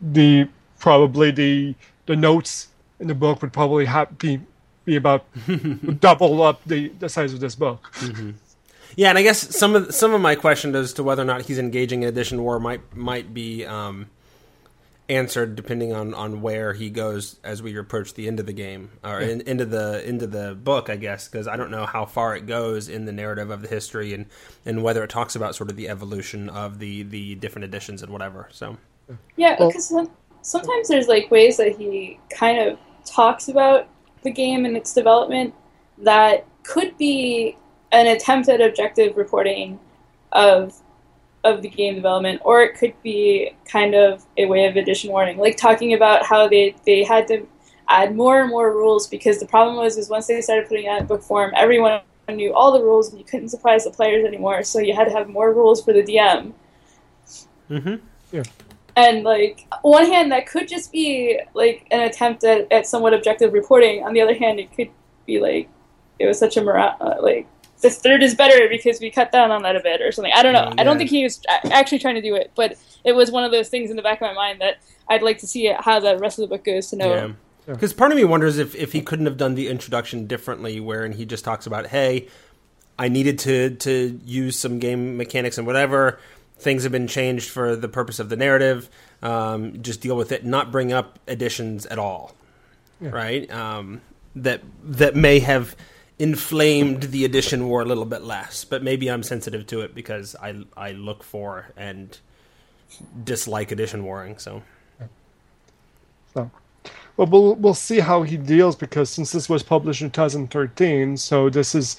[0.00, 0.48] the
[0.78, 1.74] probably the
[2.06, 4.40] the notes in the book would probably have be
[4.84, 5.24] be about
[6.00, 7.92] double up the the size of this book.
[8.96, 11.42] Yeah, and I guess some of some of my question as to whether or not
[11.42, 14.10] he's engaging in edition war might might be um,
[15.10, 18.90] answered depending on, on where he goes as we approach the end of the game
[19.04, 22.36] or in, into the into the book, I guess, because I don't know how far
[22.36, 24.26] it goes in the narrative of the history and,
[24.64, 28.12] and whether it talks about sort of the evolution of the, the different editions and
[28.12, 28.48] whatever.
[28.52, 28.78] So
[29.36, 29.92] Yeah, Well- because
[30.42, 33.88] sometimes there's like ways that he kind of talks about
[34.22, 35.54] the game and its development
[35.98, 37.56] that could be
[37.92, 39.78] an attempt at objective reporting
[40.32, 40.80] of
[41.44, 45.38] of the game development, or it could be kind of a way of edition warning,
[45.38, 47.46] like talking about how they they had to
[47.88, 51.08] add more and more rules because the problem was is once they started putting out
[51.08, 54.78] book form, everyone knew all the rules and you couldn't surprise the players anymore, so
[54.78, 56.52] you had to have more rules for the DM.
[57.68, 58.40] mm-hmm.
[58.96, 63.52] And like one hand, that could just be like an attempt at, at somewhat objective
[63.52, 64.04] reporting.
[64.04, 64.90] On the other hand, it could
[65.26, 65.68] be like
[66.18, 67.48] it was such a mora- uh, like
[67.80, 70.32] the third is better because we cut down on that a bit or something.
[70.34, 70.68] I don't know.
[70.70, 73.44] Oh, I don't think he was actually trying to do it, but it was one
[73.44, 76.00] of those things in the back of my mind that I'd like to see how
[76.00, 77.14] the rest of the book goes to know.
[77.14, 77.32] Yeah.
[77.66, 81.12] Because part of me wonders if, if he couldn't have done the introduction differently, wherein
[81.12, 82.28] he just talks about, hey,
[82.98, 86.18] I needed to, to use some game mechanics and whatever.
[86.58, 88.90] Things have been changed for the purpose of the narrative.
[89.22, 92.34] Um, just deal with it, not bring up additions at all,
[93.00, 93.50] right?
[93.50, 94.02] Um,
[94.36, 95.74] that that may have
[96.20, 100.36] inflamed the edition war a little bit less, but maybe I'm sensitive to it because
[100.42, 102.18] I I look for and
[103.24, 104.38] dislike edition warring.
[104.38, 104.62] So
[106.34, 106.50] So,
[107.16, 111.50] well, we'll we'll see how he deals because since this was published in 2013, so
[111.50, 111.96] this is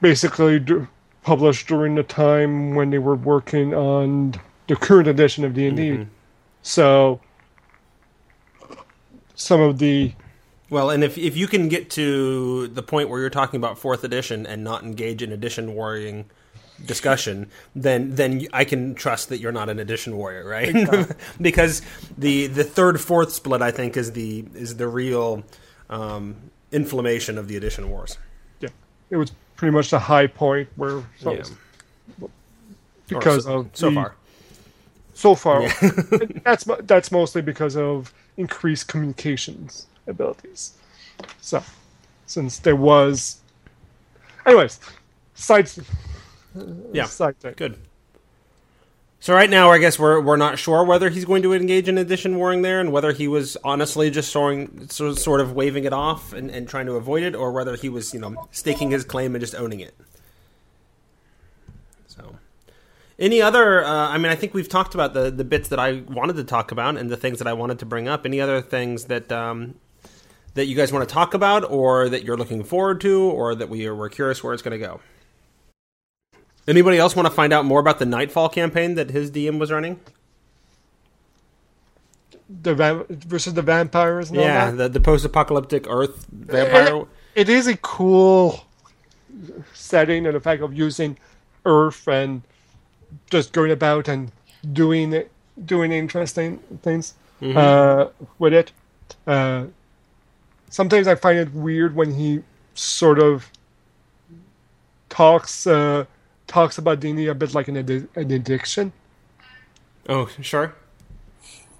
[0.00, 0.86] basically d-
[1.22, 4.34] published during the time when they were working on
[4.68, 5.90] the current edition of D and D.
[5.90, 6.04] Mm-hmm.
[6.62, 7.20] So
[9.34, 10.12] some of the
[10.74, 14.02] Well, and if if you can get to the point where you're talking about fourth
[14.02, 16.24] edition and not engage in edition warring
[16.84, 20.74] discussion, then then I can trust that you're not an edition warrior, right?
[21.40, 21.80] because
[22.18, 25.44] the the third fourth split, I think, is the is the real
[25.90, 26.34] um,
[26.72, 28.18] inflammation of the edition wars.
[28.58, 28.70] yeah,
[29.10, 31.44] it was pretty much the high point where so, Yeah.
[33.06, 34.14] Because so, of so the- far,
[35.14, 35.90] so far Yeah.
[36.44, 40.74] that's that's mostly because of increased communications abilities.
[41.40, 41.62] So,
[42.26, 43.40] since there was,
[44.46, 44.80] anyways,
[45.34, 45.70] side
[46.92, 47.78] yeah, side good.
[49.24, 51.96] So right now, I guess we're we're not sure whether he's going to engage in
[51.96, 55.94] addition warring there, and whether he was honestly just soaring, so, sort of waving it
[55.94, 59.02] off and, and trying to avoid it, or whether he was, you know, staking his
[59.02, 59.94] claim and just owning it.
[62.06, 62.36] So,
[63.18, 63.82] any other?
[63.82, 66.44] Uh, I mean, I think we've talked about the the bits that I wanted to
[66.44, 68.26] talk about and the things that I wanted to bring up.
[68.26, 69.76] Any other things that um,
[70.54, 73.68] that you guys want to talk about, or that you're looking forward to, or that
[73.68, 75.00] we are we're curious where it's going to go?
[76.66, 79.70] Anybody else want to find out more about the Nightfall campaign that his DM was
[79.70, 80.00] running?
[82.62, 84.30] The va- versus the vampires.
[84.30, 84.76] And yeah, all that.
[84.76, 87.04] the, the post-apocalyptic Earth vampire.
[87.34, 88.64] it is a cool
[89.72, 91.18] setting, and the fact of using
[91.66, 92.42] Earth and
[93.30, 94.30] just going about and
[94.72, 95.30] doing it,
[95.64, 98.06] doing interesting things uh,
[98.38, 98.72] with it.
[99.26, 99.66] Uh,
[100.74, 102.42] sometimes I find it weird when he
[102.74, 103.48] sort of
[105.08, 106.04] talks uh,
[106.48, 108.92] talks about D&D a bit like an, addi- an addiction.
[110.08, 110.74] Oh, sure.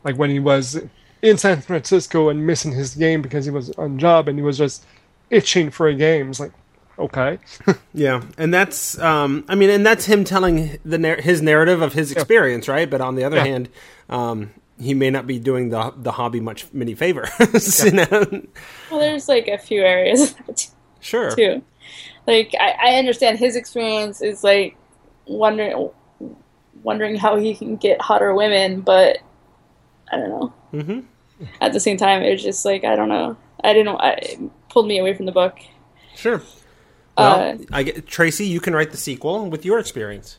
[0.05, 0.81] Like when he was
[1.23, 4.59] in San Francisco and missing his game because he was on job and he was
[4.59, 4.85] just
[5.31, 6.31] itching for a game.
[6.31, 6.53] It's like,
[6.99, 7.39] okay.
[7.93, 12.11] Yeah, and that's um, I mean, and that's him telling the his narrative of his
[12.13, 12.89] experience, right?
[12.91, 13.45] But on the other Yeah.
[13.45, 13.69] hand,
[14.09, 14.51] um,
[14.81, 17.31] he may not be doing the the hobby much many favors.
[17.85, 18.43] you know?
[18.91, 20.35] Well, there's like a few areas
[21.01, 21.35] Sure.
[21.35, 21.63] too.
[22.27, 24.77] Like I, I understand his experience is like
[25.27, 25.91] wondering
[26.83, 29.19] wondering how he can get hotter women, but
[30.11, 30.53] I don't know.
[30.71, 31.01] hmm
[31.61, 33.37] At the same time, it's just like I don't know.
[33.63, 33.97] I didn't.
[33.97, 35.59] I, it pulled me away from the book.
[36.15, 36.43] Sure.
[37.17, 38.47] Well, Uh, I get Tracy.
[38.47, 40.39] You can write the sequel with your experience.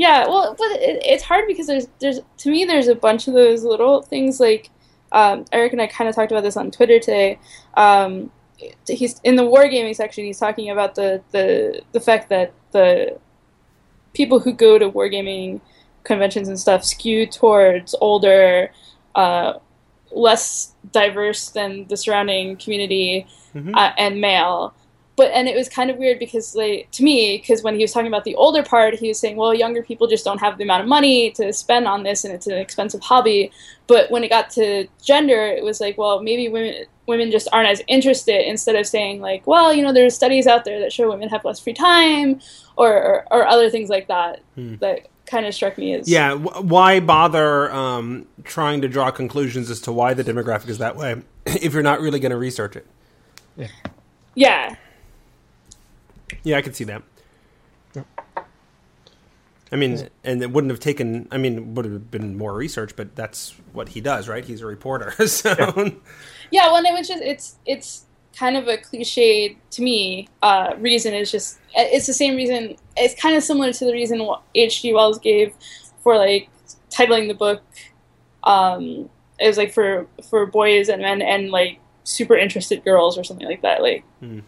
[0.00, 3.34] Yeah, well, but it, it's hard because there's there's to me there's a bunch of
[3.34, 4.70] those little things like
[5.12, 7.38] um, Eric and I kind of talked about this on Twitter today.
[7.74, 8.30] Um,
[8.88, 10.24] he's in the wargaming section.
[10.24, 13.18] He's talking about the the the fact that the
[14.14, 15.60] people who go to wargaming
[16.04, 18.72] conventions and stuff skew towards older,
[19.14, 19.52] uh,
[20.12, 23.76] less diverse than the surrounding community, Mhm.
[23.76, 24.72] uh, and male.
[25.20, 27.92] But and it was kind of weird because like to me because when he was
[27.92, 30.64] talking about the older part he was saying well younger people just don't have the
[30.64, 33.52] amount of money to spend on this and it's an expensive hobby
[33.86, 37.68] but when it got to gender it was like well maybe women women just aren't
[37.68, 41.06] as interested instead of saying like well you know there's studies out there that show
[41.10, 42.40] women have less free time
[42.76, 46.30] or or, or other things like that that kind of struck me as Yeah.
[46.30, 50.96] W- why bother um, trying to draw conclusions as to why the demographic is that
[50.96, 52.86] way if you're not really going to research it?
[53.56, 53.68] yeah
[54.34, 54.76] Yeah,
[56.46, 57.02] I can see that.
[57.94, 58.06] Yep.
[59.72, 61.28] I mean, and it wouldn't have taken.
[61.30, 64.44] I mean, would have been more research, but that's what he does, right?
[64.44, 65.54] He's a reporter, so
[66.50, 70.28] Yeah, well, and it was just it's it's kind of a cliche to me.
[70.42, 72.76] Uh, reason is just it's the same reason.
[72.96, 74.92] It's kind of similar to the reason H.G.
[74.92, 75.54] Wells gave
[76.02, 76.48] for like
[76.90, 77.62] titling the book.
[78.42, 83.22] Um, it was like for for boys and men and like super interested girls or
[83.22, 83.82] something like that.
[83.82, 84.40] Like Hmm.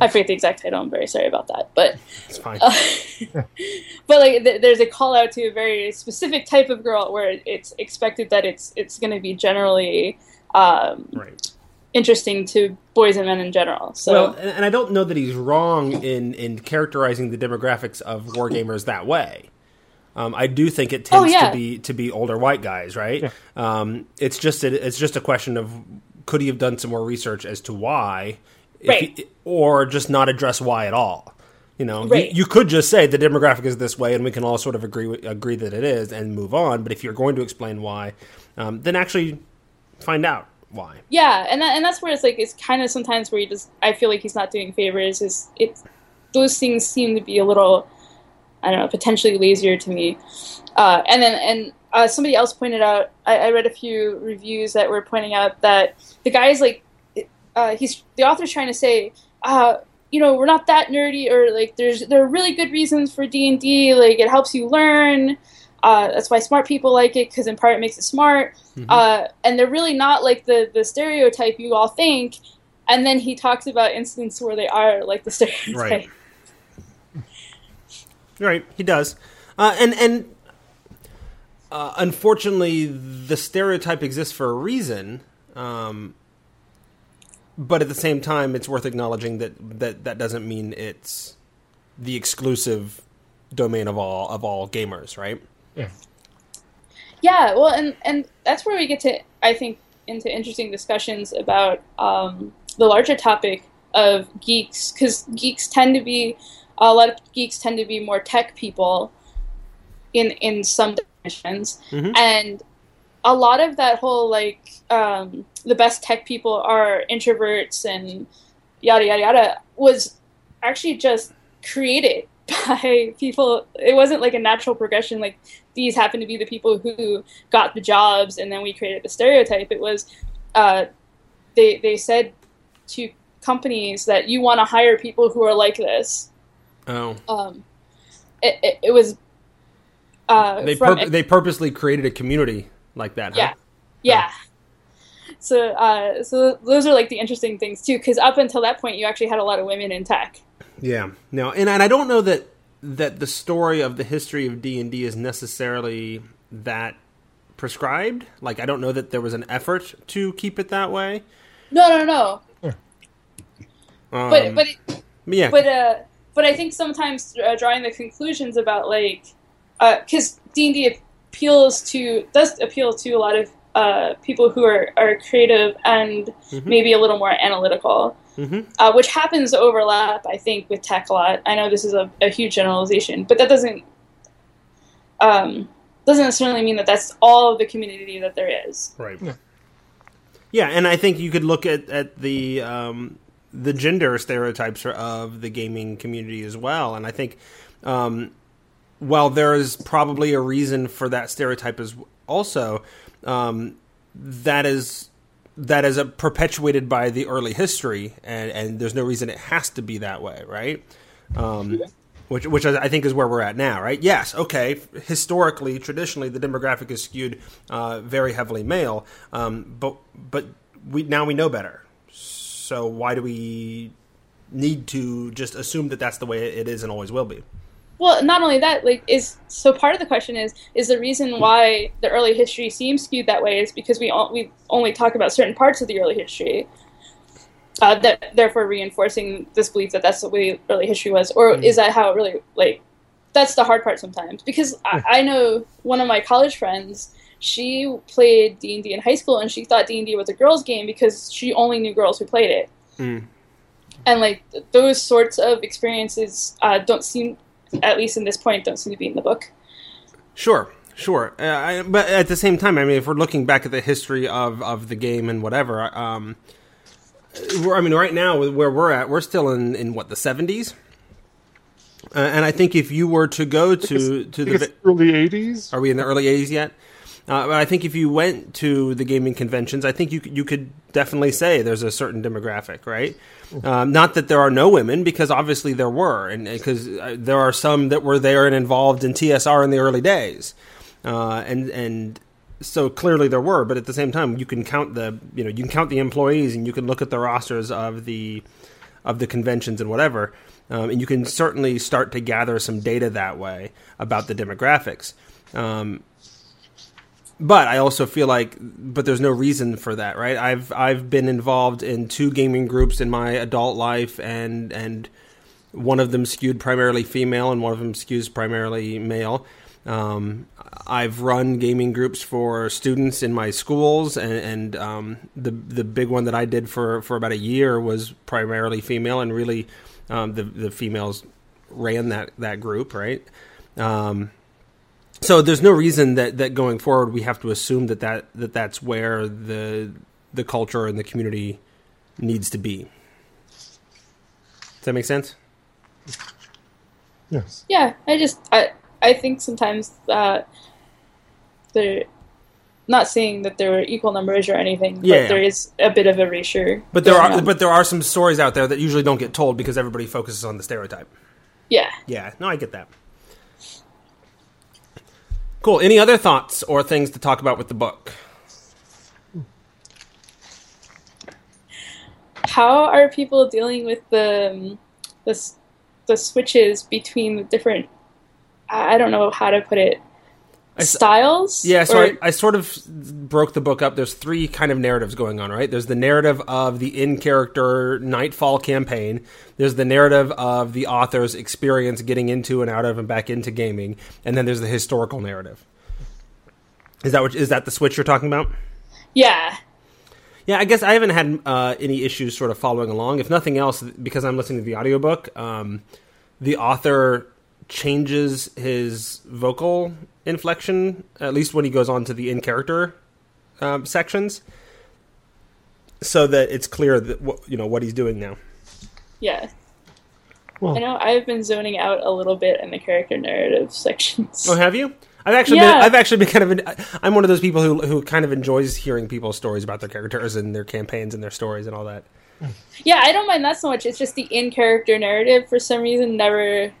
[0.00, 0.80] I forget the exact title.
[0.80, 1.96] I'm very sorry about that, but
[2.28, 2.58] it's fine.
[2.60, 2.72] uh,
[4.06, 7.40] but like th- there's a call out to a very specific type of girl where
[7.46, 10.18] it's expected that it's it's going to be generally
[10.54, 11.50] um, right.
[11.92, 13.94] interesting to boys and men in general.
[13.94, 18.00] So Well, and, and I don't know that he's wrong in in characterizing the demographics
[18.02, 19.50] of wargamers that way.
[20.14, 21.48] Um, I do think it tends Oh, yeah.
[21.50, 23.22] to be to be older white guys, right?
[23.22, 23.30] Yeah.
[23.56, 25.72] Um, it's just a, it's just a question of
[26.26, 28.38] could he have done some more research as to why, if
[28.88, 29.16] Right.
[29.18, 31.34] he- or just not address why at all.
[31.78, 32.30] You know, Right.
[32.30, 34.74] you, you could just say the demographic is this way, and we can all sort
[34.74, 36.82] of agree agree that it is, and move on.
[36.82, 38.12] But if you're going to explain why,
[38.56, 39.38] um, then actually
[40.00, 40.96] find out why.
[41.10, 43.70] yeah, and that, and that's where it's like it's kind of sometimes where you just
[43.82, 45.20] I feel like he's not doing favors.
[45.22, 45.78] Is it
[46.34, 47.88] those things seem to be a little
[48.62, 50.18] I don't know potentially lazier to me.
[50.76, 54.72] Uh, and then and uh, somebody else pointed out I, I read a few reviews
[54.74, 56.82] that were pointing out that the guy's like
[57.56, 59.12] uh, he's the author's trying to say
[59.42, 59.76] uh,
[60.10, 63.26] you know we're not that nerdy or like there's there are really good reasons for
[63.26, 65.36] D and D like it helps you learn.
[65.82, 68.54] Uh, that's why smart people like it because in part it makes it smart.
[68.88, 72.36] Uh, and they're really not like the the stereotype you all think.
[72.88, 75.74] And then he talks about instances where they are like the stereotype.
[75.76, 76.08] Right.
[78.38, 79.14] Right, he does,
[79.56, 80.34] uh, and and
[81.70, 85.20] uh, unfortunately, the stereotype exists for a reason.
[85.54, 86.14] Um,
[87.58, 91.36] but at the same time, it's worth acknowledging that that that doesn't mean it's
[91.98, 93.02] the exclusive
[93.54, 95.40] domain of all of all gamers, right?
[95.76, 95.88] Yeah.
[97.20, 101.80] Yeah, well, and and that's where we get to I think into interesting discussions about
[101.98, 103.62] um, the larger topic
[103.94, 106.36] of geeks because geeks tend to be
[106.78, 109.12] a lot of geeks tend to be more tech people
[110.14, 112.16] in in some dimensions Mhm.
[112.16, 112.62] and
[113.24, 118.26] a lot of that whole like um, the best tech people are introverts and
[118.80, 120.16] yada yada yada was
[120.62, 121.32] actually just
[121.64, 122.26] created
[122.66, 123.66] by people.
[123.74, 125.38] It wasn't like a natural progression like
[125.74, 129.08] these happen to be the people who got the jobs and then we created the
[129.08, 129.68] stereotype.
[129.70, 130.06] It was
[130.54, 130.86] uh,
[131.54, 132.32] they they said
[132.88, 136.30] to companies that you want to hire people who are like this.
[136.88, 137.64] Oh, um,
[138.42, 139.16] it, it, it was
[140.28, 143.34] uh, they purp- they purposely created a community like that.
[143.36, 143.54] yeah Huh?
[144.02, 144.30] yeah
[145.38, 148.96] so uh, so those are like the interesting things too because up until that point
[148.96, 150.40] you actually had a lot of women in tech
[150.80, 151.10] Yeah.
[151.30, 152.48] No, and and I don't know that
[152.82, 156.96] that the story of the history of D and D is necessarily that
[157.56, 158.26] prescribed.
[158.40, 161.22] Like, I don't know that there was an effort to keep it that way.
[161.70, 162.42] no no no
[164.12, 165.94] Um, but but it, yeah, but uh
[166.34, 169.24] but I think sometimes uh, drawing the conclusions about like
[169.80, 170.86] because D and D
[171.32, 176.26] appeals to does appeal to a lot of uh, people who are, are creative and
[176.50, 176.66] Mhm.
[176.66, 181.08] maybe a little more analytical, hmm uh, which happens to overlap, I think, with tech
[181.08, 181.40] a lot.
[181.46, 183.82] I know this is a, a huge generalization, but that doesn't
[185.20, 185.68] um,
[186.06, 188.94] doesn't necessarily mean that that's all of the community that there is.
[188.98, 189.18] Right.
[189.22, 189.34] Yeah.
[190.50, 193.18] Yeah, and I think you could look at at the um,
[193.54, 197.38] the gender stereotypes of the gaming community as well, and I think
[197.84, 198.32] um,
[199.02, 201.96] while there is probably a reason for that stereotype as
[202.28, 202.84] also,
[203.24, 203.76] um,
[204.14, 205.10] that is
[205.56, 209.70] that is a perpetuated by the early history, and and there's no reason it has
[209.70, 210.84] to be that way, right?
[211.34, 211.82] Um,
[212.28, 214.00] which which I think is where we're at now, right?
[214.00, 214.80] Yes, okay.
[215.06, 220.46] Historically, traditionally, the demographic is skewed uh, very heavily male, um, but but
[220.88, 221.84] we now we know better.
[222.08, 223.92] So why do we
[224.52, 227.42] need to just assume that that's the way it is and always will be?
[227.98, 231.38] Well, not only that, like is so part of the question is is the reason
[231.38, 235.14] why the early history seems skewed that way is because we o- we only talk
[235.14, 236.66] about certain parts of the early history.
[237.80, 241.76] Uh, that therefore reinforcing this belief that that's the way early history was, or is
[241.76, 242.82] that how it really like?
[243.32, 247.14] That's the hard part sometimes because I, I know one of my college friends.
[247.38, 250.28] She played D and D in high school, and she thought D and D was
[250.28, 252.70] a girls' game because she only knew girls who played it.
[252.98, 253.24] Mm.
[254.06, 257.36] And like th- those sorts of experiences uh, don't seem,
[257.82, 259.50] at least in this point, don't seem to be in the book.
[260.34, 261.34] Sure, sure.
[261.38, 263.80] Uh, I, but at the same time, I mean, if we're looking back at the
[263.80, 266.36] history of, of the game and whatever, um,
[267.62, 270.74] we're, I mean, right now where we're at, we're still in, in what the seventies,
[272.14, 275.72] uh, and I think if you were to go to to the it's early 80s.
[275.72, 276.72] Are we in the early 80s yet?
[277.28, 280.44] Uh, but I think if you went to the gaming conventions, I think you you
[280.44, 283.16] could definitely say there's a certain demographic, right?
[283.64, 287.38] Um, not that there are no women, because obviously there were, and because uh, there
[287.38, 290.54] are some that were there and involved in TSR in the early days,
[291.04, 292.20] uh, and and
[292.60, 293.64] so clearly there were.
[293.64, 295.98] But at the same time, you can count the you know you can count the
[295.98, 298.42] employees, and you can look at the rosters of the
[299.04, 300.32] of the conventions and whatever,
[300.70, 305.12] um, and you can certainly start to gather some data that way about the demographics.
[305.54, 306.02] Um,
[307.42, 310.36] but I also feel like, but there's no reason for that, right?
[310.36, 315.08] I've I've been involved in two gaming groups in my adult life, and and
[315.72, 319.44] one of them skewed primarily female, and one of them skews primarily male.
[319.84, 320.46] Um,
[320.86, 326.08] I've run gaming groups for students in my schools, and, and um, the the big
[326.08, 329.66] one that I did for, for about a year was primarily female, and really
[330.08, 331.24] um, the the females
[331.70, 333.26] ran that that group, right?
[333.76, 334.30] Um,
[335.22, 338.52] so there's no reason that, that going forward we have to assume that, that that
[338.52, 339.92] that's where the
[340.34, 341.58] the culture and the community
[342.18, 342.86] needs to be.
[343.50, 345.34] Does that make sense?
[347.30, 347.64] Yes.
[347.68, 350.42] Yeah, I just I I think sometimes uh,
[351.72, 352.04] they're
[352.88, 355.28] not saying that there were equal numbers or anything, but Yeah.
[355.28, 356.82] there is a bit of erasure.
[356.92, 357.44] But there are on.
[357.44, 360.44] but there are some stories out there that usually don't get told because everybody focuses
[360.44, 361.08] on the stereotype.
[361.70, 361.90] yeah.
[362.06, 362.88] Yeah, no, I get that.
[365.62, 365.80] Cool.
[365.80, 368.12] Any other thoughts or things to talk about with the book?
[372.48, 374.78] How are people dealing with the um,
[375.24, 375.40] the
[376.06, 377.88] the switches between the different?
[378.68, 380.00] I I don't know how to put it.
[380.78, 381.64] Styles.
[381.64, 383.94] Yeah, so I, I sort of broke the book up.
[383.94, 385.70] There's three kind of narratives going on, right?
[385.70, 389.24] There's the narrative of the in character Nightfall campaign.
[389.58, 393.50] There's the narrative of the author's experience getting into and out of and back into
[393.50, 395.64] gaming, and then there's the historical narrative.
[397.04, 398.50] Is that what is that the switch you're talking about?
[399.14, 399.56] yeah.
[400.44, 403.20] Yeah, I guess I haven't had uh, any issues sort of following along.
[403.20, 405.82] If nothing else, because I'm listening to the audiobook, um,
[406.40, 407.31] the author
[407.72, 409.94] changes his vocal
[410.26, 412.94] inflection, at least when he goes on to the in character
[413.62, 414.42] um, sections,
[416.02, 418.36] so that it's clear that what, you know what he's doing now.
[419.20, 419.48] Yeah.
[420.60, 424.46] Well- I know I've been zoning out a little bit in the character narrative sections.
[424.48, 424.92] Oh, have you?
[425.24, 425.74] I've actually Yeah.
[425.74, 428.32] been, I've actually been kind of I'm one of those people who who kind of
[428.32, 431.84] enjoys hearing people's stories about their characters and their campaigns and their stories and all
[431.84, 432.04] that.
[432.84, 433.86] Yeah, I don't mind that so much.
[433.86, 436.72] It's just the in character narrative for some reason never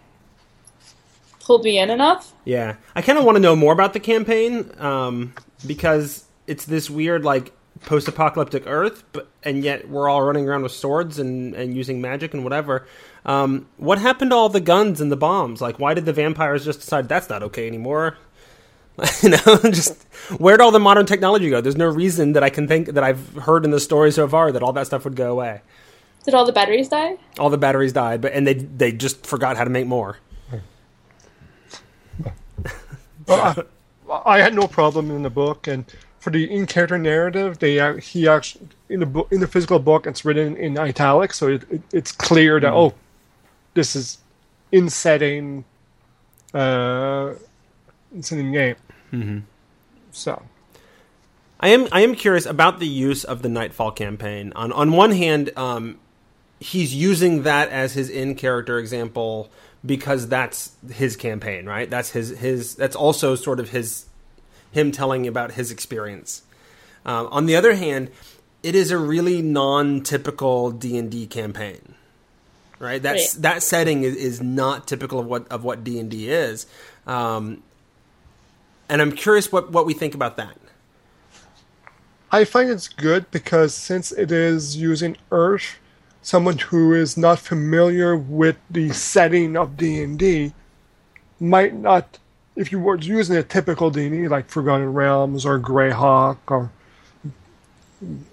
[1.52, 2.32] pulled me in enough.
[2.46, 5.34] Yeah, I kind of want to know more about the campaign um,
[5.66, 10.72] because it's this weird like post-apocalyptic Earth, but and yet we're all running around with
[10.72, 12.86] swords and and using magic and whatever.
[13.26, 15.60] Um, what happened to all the guns and the bombs?
[15.60, 18.16] Like, why did the vampires just decide that's not okay anymore?
[19.22, 20.04] you know, just
[20.38, 21.60] where'd all the modern technology go?
[21.60, 24.52] There's no reason that I can think that I've heard in the story so far
[24.52, 25.60] that all that stuff would go away.
[26.24, 27.18] Did all the batteries die?
[27.38, 30.16] All the batteries died, but and they they just forgot how to make more.
[34.06, 35.84] Well, I, I had no problem in the book, and
[36.20, 40.24] for the in-character narrative, they he actually in the book in the physical book, it's
[40.24, 42.94] written in italics, so it, it, it's clear that oh,
[43.74, 44.18] this is
[44.70, 45.64] in setting,
[46.54, 47.34] uh,
[48.16, 48.76] it's in game.
[49.12, 49.38] Mm-hmm.
[50.12, 50.42] So
[51.58, 54.52] I am I am curious about the use of the Nightfall campaign.
[54.54, 55.98] On on one hand, um,
[56.60, 59.50] he's using that as his in character example
[59.84, 61.90] because that's his campaign, right?
[61.90, 64.06] That's his his that's also sort of his
[64.70, 66.42] him telling about his experience.
[67.04, 68.10] Um, on the other hand,
[68.62, 71.94] it is a really non-typical D and D campaign,
[72.78, 73.02] right?
[73.02, 73.42] That's Right.
[73.42, 76.66] that setting is, is not typical of what of what D and D is,
[77.06, 77.62] um,
[78.88, 80.56] and I'm curious what what we think about that.
[82.30, 85.76] I find it's good because since it is using Earth,
[86.22, 90.52] someone who is not familiar with the setting of D and D
[91.40, 92.18] might not.
[92.54, 96.70] If you were using a typical D and D like Forgotten Realms or Greyhawk or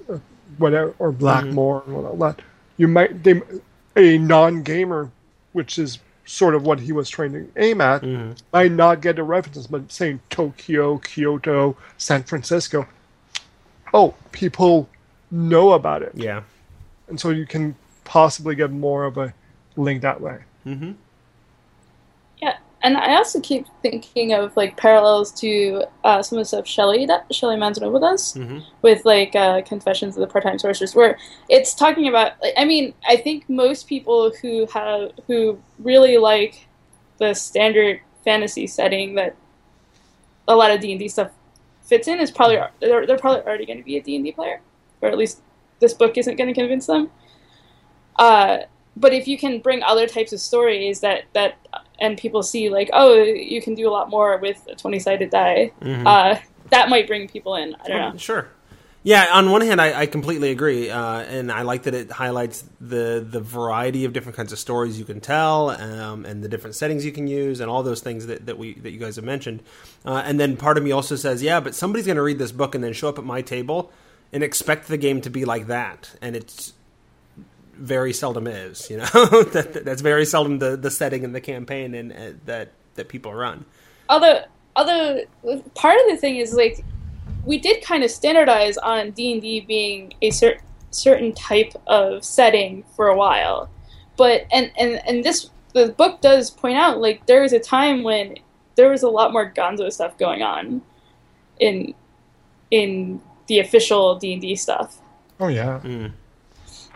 [0.10, 0.20] uh,
[0.58, 2.42] whatever or Blackmoor and all that,
[2.78, 3.42] you might they
[3.96, 5.10] a non-gamer,
[5.54, 8.04] which is sort of what he was trying to aim at,
[8.54, 9.66] might not get the references.
[9.68, 12.88] But saying Tokyo, Kyoto, San Francisco,
[13.94, 14.88] oh, people
[15.32, 16.42] know about it, Yeah.
[17.10, 19.34] And so you can possibly get more of a
[19.76, 20.40] link that way.
[22.42, 26.68] Yeah, and I also keep thinking of like parallels to uh, some of the stuff
[26.68, 28.64] Shelley that Shelley Mazzanoble does Mhm.
[28.82, 31.18] with like uh, Confessions of the Part-Time Sorceress, where
[31.50, 32.34] it's talking about.
[32.42, 36.68] Like, I mean, I think most people who have who really like
[37.18, 39.36] the standard fantasy setting that
[40.48, 41.32] a lot of D and D stuff
[41.82, 44.32] fits in is probably they're, they're probably already going to be a D and D
[44.32, 44.62] player,
[45.02, 45.42] or at least
[45.80, 47.10] this book isn't going to convince them.
[48.18, 48.60] Uh,
[48.96, 51.58] but if you can bring other types of stories that that
[52.00, 55.30] and people see like oh you can do a lot more with a 20 sided
[55.30, 55.72] die
[56.06, 56.36] uh,
[56.70, 58.50] that might bring people in i don't know Sure.
[59.02, 62.66] Yeah, on one hand, I, I completely agree, uh, and I like that it highlights
[62.82, 66.76] the the variety of different kinds of stories you can tell, um, and the different
[66.76, 69.24] settings you can use, and all those things that, that we that you guys have
[69.24, 69.64] mentioned.
[70.04, 72.52] Uh, and then part of me also says, yeah, but somebody's going to read this
[72.52, 73.90] book and then show up at my table
[74.32, 76.74] and expect the game to be like that, and it's
[77.74, 78.90] very seldom is.
[78.90, 79.06] You know,
[79.54, 83.34] that, that's very seldom the, the setting and the campaign and uh, that that people
[83.34, 83.66] run.
[84.10, 84.44] although
[84.76, 85.22] although
[85.76, 86.84] part of the thing is like
[87.46, 90.60] we did kind of standardize on d&d being a cer-
[90.92, 93.70] certain type of setting for a while
[94.18, 98.04] but and, and and this the book does point out like there was a time
[98.04, 98.36] when
[98.76, 100.82] there was a lot more gonzo stuff going on
[101.60, 101.94] in
[102.72, 104.90] in the official d&d stuff
[105.42, 105.80] Oh yeah.
[105.84, 106.12] Mm.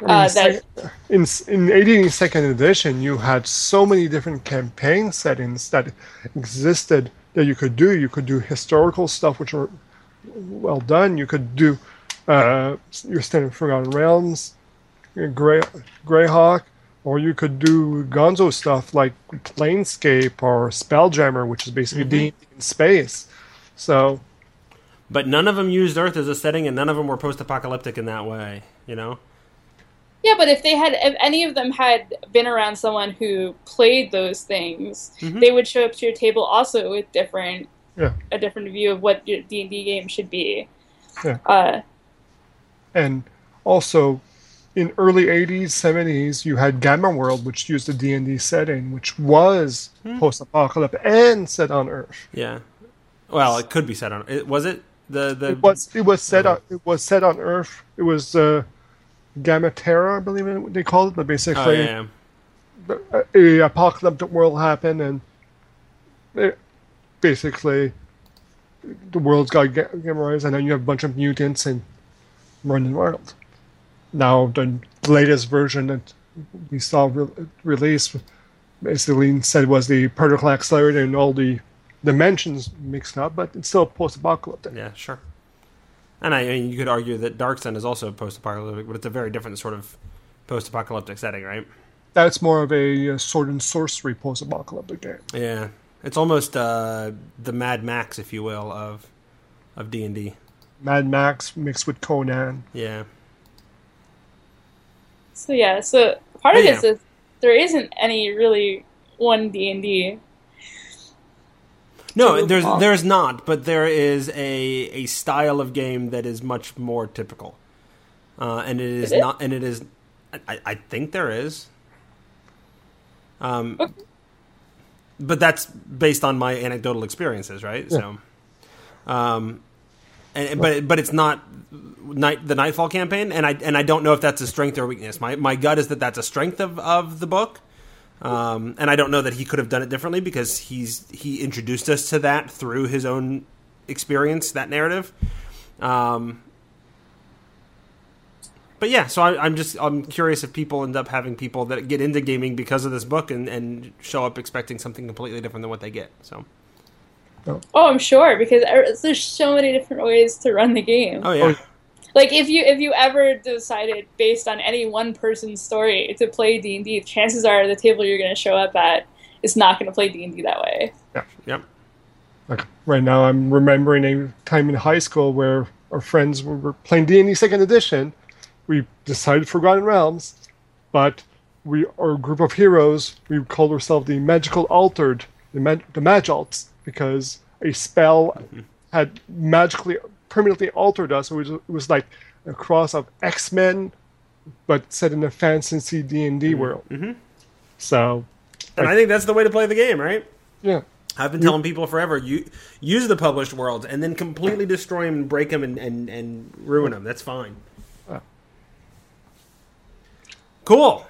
[0.01, 0.29] Uh, in, that-
[0.75, 5.85] sec- in s- in 82nd edition, you had so many different campaign settings that
[6.35, 7.97] existed that you could do.
[7.97, 9.69] You could do historical stuff, which are
[10.25, 11.17] well done.
[11.17, 11.77] You could do
[12.27, 12.75] uh,
[13.07, 14.55] your standard Forgotten Realms,
[15.15, 15.61] your Grey
[16.05, 16.63] Greyhawk,
[17.05, 19.13] or you could do Gonzo stuff like
[19.55, 23.27] Planescape or Spelljammer, which is basically D&D in space.
[23.77, 24.19] So
[25.11, 27.97] But none of them used Earth as a setting, and none of them were post-apocalyptic
[27.97, 28.63] in that way.
[28.87, 29.19] You know.
[30.23, 34.11] Yeah, but if they had, if any of them had been around someone who played
[34.13, 35.41] those things, Mhm.
[35.41, 38.13] they would show up to your table also with different, Yeah.
[38.31, 40.67] a different view of what your D and D game should be.
[41.25, 41.37] Yeah.
[41.45, 41.81] Uh,
[42.95, 43.23] and
[43.65, 44.21] also
[44.75, 49.89] in early 80s 70s you had gamma world which used a d&d setting which was
[50.19, 52.59] post-apocalyptic and set on earth Yeah.
[53.29, 54.25] Well, it could be set on.
[54.27, 54.81] It, was it
[55.13, 55.47] the the?
[55.53, 56.55] it was it was set Uh-huh.
[56.69, 58.63] on it was set on earth it was uh,
[59.47, 62.05] gamma terra i believe it- they called it but Oh, basically yeah,
[62.89, 62.97] yeah.
[63.33, 65.21] a, a apocalyptic world happened and
[66.35, 66.57] it,
[67.21, 67.91] basically
[69.11, 71.81] the world's got ga- gamma rays and then you have a bunch of mutants and
[72.63, 73.33] running wild.
[74.11, 74.65] now the
[75.07, 76.13] latest version that
[76.71, 77.27] we saw re-
[77.63, 78.15] released
[78.81, 81.59] basically said was the particle accelerator and all the
[82.03, 85.19] dimensions mixed up but it's still post-apocalyptic Yeah, sure.
[86.21, 89.05] And I, I mean, you could argue that Dark Sun is also post-apocalyptic, but it's
[89.05, 89.97] a very different sort of
[90.47, 91.67] post-apocalyptic setting, right?
[92.13, 95.69] that's more of a uh, sword and sorcery post-apocalyptic game Yeah,
[96.03, 99.07] it's almost uh, the Mad Max, if you will, of
[99.75, 100.35] of D and D.
[100.81, 103.03] mad max mixed with conan Yeah,
[105.33, 106.71] so yeah, so part of Yeah.
[106.73, 106.99] this is
[107.41, 108.85] there isn't any really
[109.17, 110.19] one D and D.
[112.15, 112.79] no, there's on.
[112.79, 117.57] there's not, but there is a a style of game that is much more typical,
[118.39, 119.19] uh, and it is it?
[119.19, 119.83] not, and it is.
[120.47, 121.67] I, I think there is.
[123.41, 123.93] Um, Okay.
[125.19, 127.89] but that's based on my anecdotal experiences, right?
[127.91, 128.17] So,
[129.05, 129.61] um,
[130.35, 131.43] and, but but it's not
[132.03, 134.87] night the Nightfall campaign, and I and I don't know if that's a strength or
[134.87, 135.19] weakness.
[135.21, 137.59] My my gut is that that's a strength of of the book.
[138.23, 141.41] Um, and I don't know that he could have done it differently because he's he
[141.41, 143.45] introduced us to that through his own
[143.87, 145.11] experience, that narrative.
[145.81, 146.41] Um,
[148.79, 151.87] but yeah, so I, I'm just I'm curious if people end up having people that
[151.87, 155.61] get into gaming because of this book and, and show up expecting something completely different
[155.63, 156.11] than what they get.
[156.21, 156.45] So
[157.45, 157.59] Oh,
[157.89, 161.21] I'm sure because er- there's so many different ways to run the game.
[161.25, 161.55] oh yeah,
[162.15, 166.59] Like if you if you ever decided based on any one person's story to play
[166.59, 169.07] D and D, chances are the table you're going to show up at
[169.41, 170.93] is not going to play D and D that way.
[171.15, 171.23] Yeah.
[171.45, 171.63] Yep.
[172.47, 176.73] Like right now, I'm remembering a time in high school where our friends were, were
[176.73, 178.13] playing D&D Second Edition.
[178.67, 180.49] We decided Forgotten Realms,
[180.91, 181.23] but
[181.63, 183.15] we are a group of heroes.
[183.29, 188.61] We called ourselves the Magical Altered, the Mag- the Magalts, because a spell mm-hmm.
[188.91, 189.97] had magically
[190.33, 191.29] permanently altered us.
[191.29, 192.07] It was, it was like
[192.47, 193.91] a cross of X Men,
[194.65, 196.83] but set in a fantasy D and D world.
[197.77, 198.25] So
[198.75, 200.25] And I think that's the way to play the game, right?
[200.63, 200.81] yeah.
[201.15, 202.45] I've been telling people forever: you
[202.81, 206.51] use the published worlds and then completely destroy them and break them and, and, and
[206.65, 207.03] ruin them.
[207.03, 207.55] That's fine.
[208.09, 208.21] Ah.
[210.65, 211.05] Cool.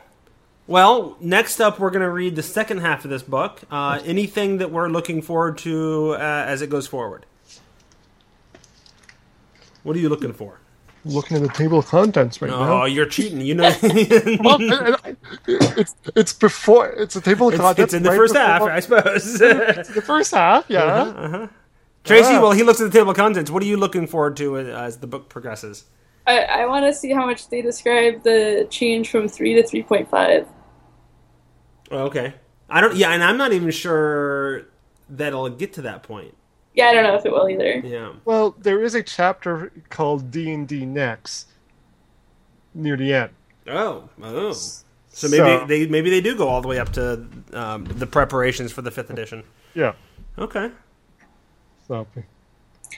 [0.67, 3.61] Well, next up, we're going to read the second half of this book.
[3.71, 7.25] Uh, anything that we're looking forward to uh, as it goes forward?
[9.83, 10.59] What are you looking for?
[11.05, 12.83] Looking at the table of contents right now.
[12.83, 13.41] Oh, you're cheating.
[13.41, 13.63] You know,
[14.39, 15.15] well, and I-
[15.47, 17.93] it's it's before it's a table of it's, contents.
[17.93, 19.39] it's in the right first before- half, I suppose.
[19.39, 20.83] The first half, yeah.
[20.83, 21.47] Uh huh.
[22.05, 22.41] Tracy, Yeah.
[22.41, 23.51] well, he looks at the table of contents.
[23.51, 25.85] What are you looking forward to uh, as the book progresses?
[26.25, 29.83] I, I want to see how much they describe the change from three to three
[29.83, 30.47] point five.
[31.91, 32.33] Oh, okay.
[32.69, 32.95] I don't.
[32.95, 34.67] Yeah, and I'm not even sure
[35.09, 36.33] that I'll get to that point.
[36.73, 37.75] Yeah, I don't know if it will either.
[37.85, 38.13] Yeah.
[38.25, 41.47] Well, there is a chapter called D and D Next
[42.73, 43.31] near the end.
[43.67, 44.09] Oh.
[44.21, 44.53] Oh.
[44.53, 48.07] So maybe So- they maybe they do go all the way up to um, the
[48.07, 49.43] preparations for the fifth edition.
[49.75, 49.93] Yeah.
[50.39, 50.71] Okay.
[51.87, 52.07] So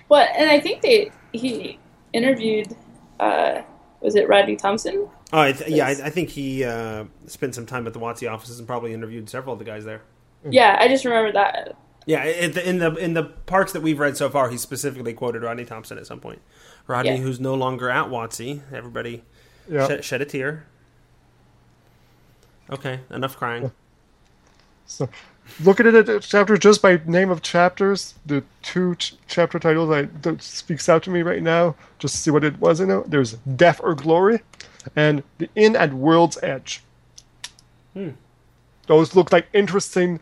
[0.10, 1.78] Well, and I think they he
[2.14, 2.76] interviewed.
[3.20, 3.62] Uh,
[4.02, 5.08] was it Rodney Thompson?
[5.34, 5.88] Oh, I th- yeah.
[5.88, 9.30] I, I think he uh, spent some time at the WotC offices and probably interviewed
[9.30, 10.02] several of the guys there.
[10.50, 11.76] Yeah, I just remember that.
[12.06, 15.14] Yeah, in the in the, in the parts that we've read so far, he specifically
[15.14, 16.40] quoted Rodney Thompson at some point.
[16.88, 17.18] Rodney, Yeah.
[17.18, 18.62] who's no longer at WotC.
[18.72, 19.24] Everybody
[19.68, 19.88] yeah.
[19.88, 20.66] shed, shed a tear.
[22.70, 23.72] Okay, enough crying.
[24.86, 25.10] So
[25.64, 30.24] looking at it chapter just by name of chapters, the two ch- chapter titles that,
[30.24, 33.10] that speaks out to me right now, just to see what it was in it.
[33.10, 34.42] There's Death or Glory,
[34.96, 36.84] and The Inn at World's Edge.
[37.94, 38.10] Hmm.
[38.88, 40.22] Those look like interesting If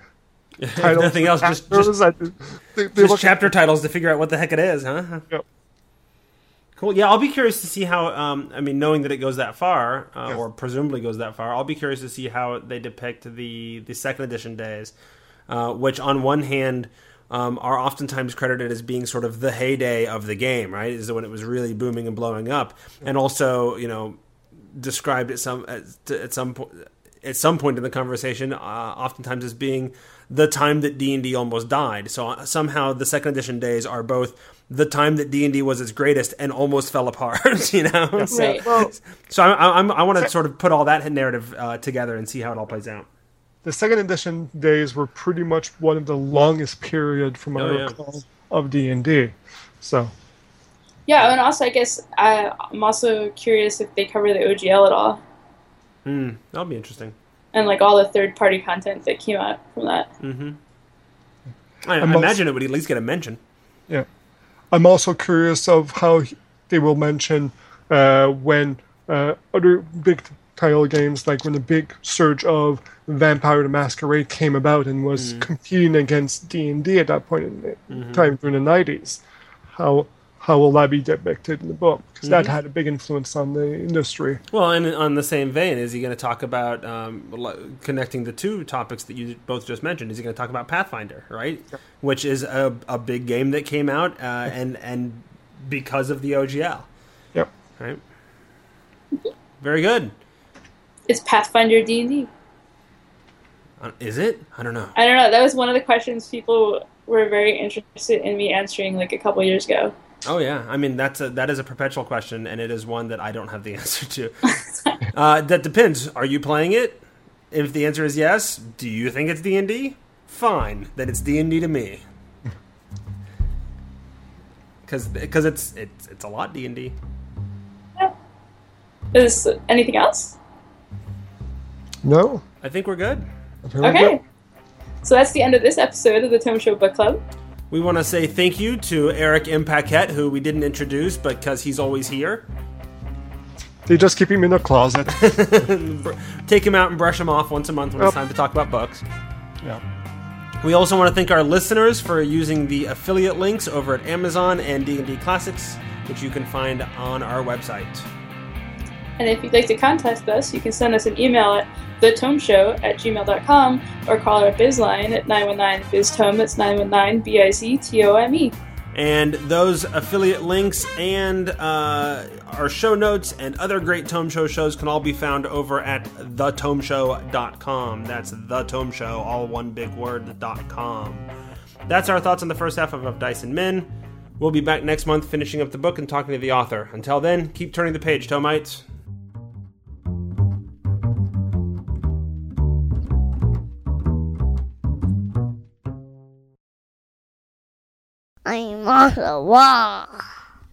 [0.76, 1.03] titles.
[1.03, 2.11] nothing else, just, just, I-
[2.76, 5.20] they, they just chapter titles to figure out what the heck it is, huh?
[5.32, 5.45] Yep.
[6.76, 6.97] Cool.
[6.97, 8.07] Yeah, I'll be curious to see how.
[8.07, 10.38] Um, I mean, knowing that it goes that far, uh, Yes.
[10.38, 13.93] or presumably goes that far, I'll be curious to see how they depict the the
[13.93, 14.93] second edition days,
[15.49, 16.89] uh, which on one hand.
[17.32, 20.91] Um, are oftentimes credited as being sort of the heyday of the game, right?
[20.91, 24.18] Is when it was really booming and blowing up, and also, you know,
[24.80, 26.72] described at some at, at some point
[27.24, 29.93] at some point in the conversation, uh, oftentimes as being
[30.30, 32.09] the time that D and D almost died.
[32.11, 35.61] So uh, somehow the second edition days are both the time that D and D
[35.61, 37.39] was its greatest and almost fell apart.
[37.74, 38.91] You know, so, Well,
[39.30, 42.28] so I, I'm, I want to sort of put all that narrative uh, together and
[42.28, 43.05] see how it all plays out.
[43.63, 47.69] the second edition days were pretty much one of the longest period from what Oh,
[47.69, 47.84] I yeah.
[47.86, 49.32] recall of D and D.
[49.82, 50.09] So
[51.05, 54.93] Yeah, and also I guess I, I'm also curious if they cover the OGL at
[54.93, 55.21] all,
[56.03, 57.13] Hmm, that'll be interesting.
[57.53, 60.11] and like all the third party content that came out from that.
[60.21, 60.51] Mm-hmm.
[61.87, 63.37] I, I I'm also- imagine it would at least get a mention.
[63.87, 64.05] Yeah.
[64.71, 66.23] I'm also curious of how
[66.69, 67.51] they will mention
[67.91, 68.77] uh, when
[69.07, 70.23] uh, other big
[70.55, 75.33] title games, like when the big surge of Vampire the Masquerade came about and was
[75.41, 79.19] competing against D and D at that point in the time during the 90s.
[79.73, 80.07] How
[80.43, 82.01] how will that be depicted in the book?
[82.13, 84.39] Because that had a big influence on the industry.
[84.51, 88.33] Well, and on the same vein, is he going to talk about um, connecting the
[88.33, 90.11] two topics that you both just mentioned?
[90.11, 91.63] Is he going to talk about Pathfinder, right?
[92.01, 95.23] Which is a, a big game that came out, uh, and and
[95.69, 96.81] because of the OGL,
[97.35, 97.49] Yep.
[97.79, 97.99] right?
[99.61, 100.11] Very good.
[101.07, 102.27] It's Pathfinder D and D.
[103.81, 104.43] Uh, is it?
[104.57, 104.89] I don't know.
[104.97, 105.31] I don't know.
[105.31, 109.17] That was one of the questions people were very interested in me answering like a
[109.17, 109.93] couple years ago.
[110.28, 113.07] Oh yeah, I mean that's a that is a perpetual question, and it is one
[113.09, 114.32] that I don't have the answer to.
[115.15, 116.07] uh, that depends.
[116.09, 117.01] Are you playing it?
[117.51, 119.95] If the answer is yes, do you think it's D and D?
[120.26, 120.88] fine.
[120.95, 121.99] Then it's D and D to me.
[124.82, 126.91] Because because it's it's it's a lot D and D.
[129.13, 130.38] Is anything else?
[132.03, 132.41] No.
[132.63, 133.24] I think we're good.
[133.63, 134.09] I think we're Okay.
[134.17, 134.19] good.
[135.03, 137.21] So that's the end of this episode of the Tome Show Book Club.
[137.74, 139.65] We want to say thank you to Eric M.
[139.65, 142.45] Paquette, who we didn't introduce because he's always here.
[143.88, 145.07] They just keep him in a closet.
[146.47, 148.51] Take him out and brush him off once a month when it's time to talk
[148.51, 149.01] about books.
[149.65, 149.82] yeah.
[150.63, 154.59] We also want to thank our listeners for using the affiliate links over at Amazon
[154.59, 157.99] and D&D Classics, which you can find on our website.
[159.20, 161.68] And if you'd like to contact us, you can send us an email at
[162.01, 166.38] thetomeshow at gmail.com or call our biz line at 919-BIZ-TOME.
[166.38, 168.51] That's 919-B-I-Z-T-O-M-E.
[168.95, 174.76] And those affiliate links and uh, our show notes and other great Tome Show shows
[174.76, 178.05] can all be found over at thetomeshow.com.
[178.05, 181.18] That's the Tome Show, all one big word, dot .com.
[181.88, 183.91] That's our thoughts on the first half of, of Dice and Men.
[184.39, 186.89] We'll be back next month finishing up the book and talking to the author.
[186.93, 188.84] Until then, keep turning the page, Tomites.
[198.53, 200.07] I'm on the wall.